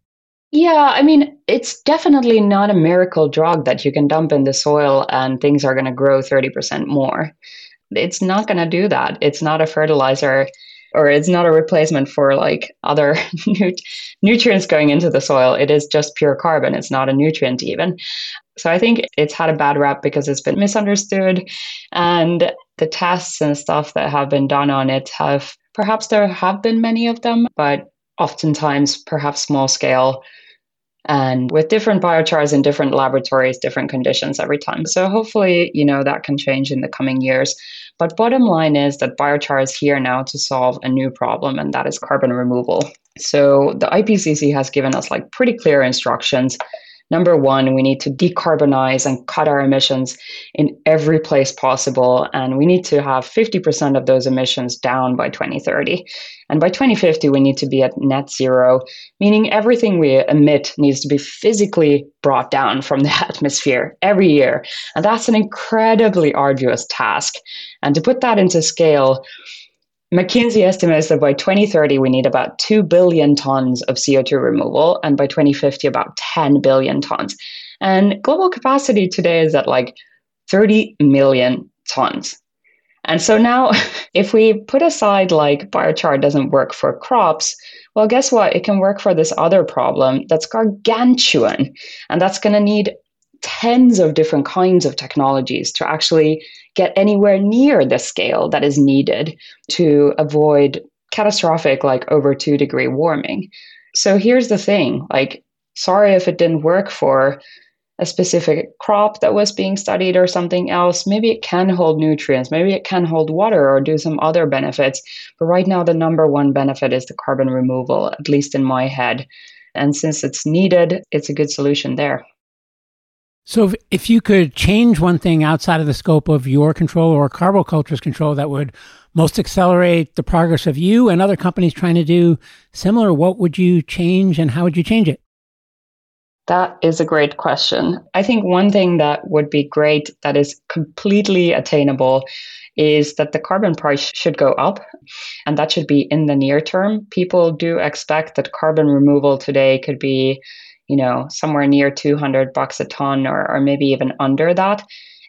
Yeah, 0.53 0.92
I 0.95 1.03
mean, 1.03 1.36
it's 1.49 1.82
definitely 1.82 2.38
not 2.38 2.70
a 2.70 2.74
miracle 2.74 3.28
drug 3.28 3.64
that 3.64 3.84
you 3.84 3.90
can 3.90 4.07
dump 4.07 4.30
in 4.30 4.45
the 4.45 4.55
soil 4.55 5.07
and 5.09 5.40
things 5.40 5.64
are 5.64 5.74
going 5.74 5.86
to 5.86 5.90
grow 5.90 6.20
30% 6.20 6.86
more. 6.86 7.32
It's 7.90 8.22
not 8.22 8.47
going 8.47 8.59
to 8.59 8.66
do 8.68 8.86
that. 8.86 9.18
It's 9.20 9.42
not 9.42 9.61
a 9.61 9.66
fertilizer 9.66 10.47
or 10.95 11.09
it's 11.09 11.28
not 11.28 11.47
a 11.47 11.53
replacement 11.53 12.09
for 12.09 12.34
like 12.36 12.74
other 12.84 13.16
nutrients 14.22 14.66
going 14.66 14.90
into 14.90 15.11
the 15.11 15.20
soil. 15.20 15.55
It 15.55 15.70
is 15.70 15.86
just 15.86 16.14
pure 16.14 16.36
carbon. 16.36 16.74
It's 16.74 16.90
not 16.90 17.09
a 17.09 17.12
nutrient 17.12 17.62
even. 17.62 17.99
So 18.57 18.70
I 18.70 18.78
think 18.78 19.03
it's 19.18 19.34
had 19.34 19.51
a 19.51 19.57
bad 19.57 19.76
rap 19.76 20.03
because 20.03 20.28
it's 20.28 20.40
been 20.40 20.59
misunderstood. 20.59 21.49
And 21.92 22.53
the 22.78 22.86
tests 22.86 23.40
and 23.40 23.59
stuff 23.59 23.95
that 23.95 24.11
have 24.11 24.30
been 24.30 24.47
done 24.47 24.70
on 24.70 24.88
it 24.88 25.11
have 25.11 25.57
perhaps 25.74 26.07
there 26.07 26.26
have 26.28 26.62
been 26.62 26.80
many 26.80 27.09
of 27.09 27.20
them, 27.22 27.49
but 27.57 27.90
oftentimes 28.18 28.97
perhaps 28.97 29.42
small 29.42 29.66
scale 29.66 30.22
and 31.07 31.51
with 31.51 31.69
different 31.69 32.03
biochars 32.03 32.53
in 32.53 32.63
different 32.63 32.95
laboratories, 32.95 33.59
different 33.59 33.91
conditions 33.91 34.41
every 34.41 34.59
time. 34.59 34.87
So 34.87 35.09
hopefully, 35.09 35.71
you 35.75 35.85
know, 35.85 36.03
that 36.03 36.23
can 36.23 36.39
change 36.39 36.71
in 36.71 36.81
the 36.81 36.89
coming 36.89 37.21
years. 37.21 37.55
But 37.99 38.17
bottom 38.17 38.43
line 38.43 38.75
is 38.77 38.99
that 38.99 39.17
biochar 39.17 39.63
is 39.63 39.77
here 39.77 40.01
now 40.01 40.23
to 40.25 40.39
solve 40.39 40.79
a 40.83 40.89
new 40.89 41.11
problem, 41.11 41.59
and 41.59 41.73
that 41.75 41.87
is 41.87 41.99
carbon 41.99 42.33
removal. 42.33 42.83
So 43.19 43.75
the 43.77 43.87
IPCC 43.87 44.53
has 44.55 44.71
given 44.71 44.95
us 44.95 45.11
like 45.11 45.31
pretty 45.31 45.53
clear 45.53 45.83
instructions 45.83 46.59
Number 47.11 47.37
one, 47.37 47.75
we 47.75 47.83
need 47.83 48.01
to 48.01 48.11
decarbonize 48.11 49.07
and 49.07 49.27
cut 49.27 49.47
our 49.47 49.61
emissions 49.61 50.17
in 50.55 50.77
every 50.87 51.21
place 51.21 51.53
possible. 51.53 52.29
And 52.33 52.57
we 52.57 52.67
need 52.67 52.85
to 52.87 53.03
have 53.03 53.25
50% 53.25 53.97
of 53.97 54.07
those 54.07 54.27
emissions 54.27 54.77
down 54.77 55.15
by 55.15 55.29
2030. 55.29 56.05
And 56.49 56.61
by 56.61 56.69
2050, 56.69 57.29
we 57.29 57.41
need 57.41 57.57
to 57.59 57.67
be 57.67 57.83
at 57.83 57.97
net 57.99 58.31
zero, 58.31 58.81
meaning 59.21 59.51
everything 59.53 59.99
we 59.99 60.25
emit 60.29 60.73
needs 60.79 61.01
to 61.01 61.09
be 61.09 61.19
physically 61.19 62.07
brought 62.23 62.51
down 62.51 62.83
from 62.83 63.01
the 63.01 63.11
atmosphere 63.29 63.97
every 64.03 64.31
year. 64.31 64.65
And 64.97 65.05
that's 65.05 65.29
an 65.29 65.35
incredibly 65.35 66.33
arduous 66.35 66.87
task. 66.91 67.35
And 67.83 67.95
to 67.95 68.01
put 68.01 68.21
that 68.21 68.39
into 68.39 68.63
scale, 68.63 69.25
McKinsey 70.15 70.62
estimates 70.65 71.09
that 71.09 71.21
by 71.21 71.33
2030, 71.33 71.99
we 71.99 72.09
need 72.09 72.25
about 72.25 72.57
2 72.61 72.85
billion 72.85 73.35
tons 73.35 73.83
of 73.83 73.97
CO2 73.97 74.41
removal, 74.41 75.01
and 75.03 75.17
by 75.17 75.27
2050, 75.27 75.89
about 75.89 76.17
10 76.19 76.61
billion 76.61 77.01
tons. 77.01 77.37
And 77.81 78.23
global 78.23 78.49
capacity 78.49 79.09
today 79.09 79.41
is 79.41 79.57
at 79.57 79.67
like 79.67 79.97
30 80.49 80.95
million 81.01 81.69
tons. 81.91 82.37
And 83.07 83.21
so 83.21 83.37
now, 83.37 83.73
if 84.15 84.33
we 84.33 84.61
put 84.61 84.83
aside 84.83 85.33
like 85.33 85.73
biochar 85.73 86.21
doesn't 86.21 86.51
work 86.51 86.73
for 86.73 86.97
crops, 86.97 87.57
well, 87.97 88.07
guess 88.07 88.31
what? 88.31 88.55
It 88.55 88.62
can 88.62 88.79
work 88.79 89.01
for 89.01 89.15
this 89.15 89.33
other 89.37 89.65
problem 89.65 90.27
that's 90.29 90.47
gargantuan. 90.47 91.75
And 92.09 92.21
that's 92.21 92.39
going 92.39 92.55
to 92.55 92.61
need 92.61 92.95
tens 93.43 93.99
of 93.99 94.15
different 94.15 94.47
kinds 94.47 94.87
of 94.87 94.95
technologies 94.95 95.73
to 95.73 95.89
actually 95.89 96.43
get 96.75 96.93
anywhere 96.97 97.39
near 97.39 97.85
the 97.85 97.99
scale 97.99 98.49
that 98.49 98.64
is 98.64 98.79
needed 98.79 99.37
to 99.70 100.12
avoid 100.18 100.83
catastrophic 101.12 101.85
like 101.85 102.11
over 102.11 102.35
2 102.35 102.57
degree 102.57 102.89
warming. 102.89 103.49
So 103.95 104.18
here's 104.18 104.49
the 104.49 104.59
thing, 104.59 105.07
like 105.12 105.45
sorry 105.75 106.12
if 106.12 106.27
it 106.27 106.39
didn't 106.39 106.62
work 106.62 106.91
for 106.91 107.41
a 108.01 108.07
specific 108.07 108.77
crop 108.79 109.20
that 109.20 109.35
was 109.35 109.53
being 109.53 109.77
studied 109.77 110.16
or 110.16 110.27
something 110.27 110.68
else. 110.70 111.07
Maybe 111.07 111.31
it 111.31 111.43
can 111.43 111.68
hold 111.68 112.01
nutrients, 112.01 112.51
maybe 112.51 112.72
it 112.72 112.85
can 112.85 113.05
hold 113.05 113.31
water 113.31 113.70
or 113.70 113.81
do 113.81 113.99
some 113.99 114.18
other 114.20 114.47
benefits. 114.47 115.01
But 115.39 115.47
right 115.47 115.66
now, 115.66 115.85
the 115.85 115.95
number 115.95 116.27
one 116.27 116.53
benefit 116.53 116.93
is 116.93 117.07
the 117.07 117.14
carbon 117.25 117.51
removal, 117.51 118.11
at 118.11 118.29
least 118.29 118.55
in 118.55 118.64
my 118.64 118.89
head. 118.89 119.29
And 119.77 119.95
since 119.95 120.25
it's 120.25 120.45
needed, 120.45 121.05
it's 121.12 121.29
a 121.29 121.35
good 121.35 121.51
solution 121.51 121.95
there. 121.95 122.27
So, 123.47 123.72
if, 123.90 124.09
you 124.09 124.22
could 124.22 124.55
change 124.55 125.01
one 125.01 125.18
thing 125.18 125.45
outside 125.45 125.80
of 125.80 125.86
the 125.86 125.92
scope 125.92 126.28
of 126.28 126.47
your 126.47 126.72
control 126.72 127.11
or 127.11 127.28
Carboculture's 127.28 128.01
control 128.01 128.34
that 128.34 128.49
would 128.49 128.72
most 129.12 129.38
accelerate 129.38 130.16
the 130.16 130.22
progress 130.22 130.66
of 130.66 130.78
you 130.78 131.11
and 131.11 131.20
other 131.20 131.36
companies 131.36 131.74
trying 131.74 131.95
to 131.97 132.05
do 132.05 132.38
similar, 132.72 133.12
what 133.12 133.38
would 133.38 133.59
you 133.59 133.82
change 133.82 134.38
and 134.38 134.51
how 134.51 134.64
would 134.64 134.78
you 134.78 134.82
change 134.82 135.09
it? 135.11 135.20
That 136.47 136.78
is 136.82 137.01
a 137.01 137.05
great 137.05 137.36
question. 137.36 137.99
I 138.14 138.22
think 138.22 138.45
one 138.45 138.70
thing 138.70 138.97
that 138.97 139.28
would 139.30 139.51
be 139.51 139.64
great 139.64 140.11
that 140.22 140.36
is 140.36 140.61
completely 140.68 141.53
attainable 141.53 142.24
is 142.76 143.14
that 143.14 143.32
the 143.32 143.38
carbon 143.38 143.74
price 143.74 144.11
should 144.14 144.36
go 144.36 144.53
up, 144.53 144.84
and 145.47 145.57
that 145.57 145.70
should 145.70 145.86
be 145.86 146.03
in 146.11 146.26
the 146.26 146.34
near 146.34 146.61
term. 146.61 147.07
People 147.11 147.53
do 147.53 147.78
expect 147.78 148.34
that 148.34 148.53
carbon 148.53 148.86
removal 148.86 149.38
today 149.38 149.78
could 149.78 149.99
be 149.99 150.42
you 150.89 150.97
know, 150.97 151.26
somewhere 151.30 151.66
near 151.66 151.91
200 151.91 152.53
bucks 152.53 152.80
a 152.80 152.85
ton 152.85 153.26
or, 153.26 153.51
or 153.51 153.61
maybe 153.61 153.87
even 153.87 154.12
under 154.20 154.53
that. 154.55 154.85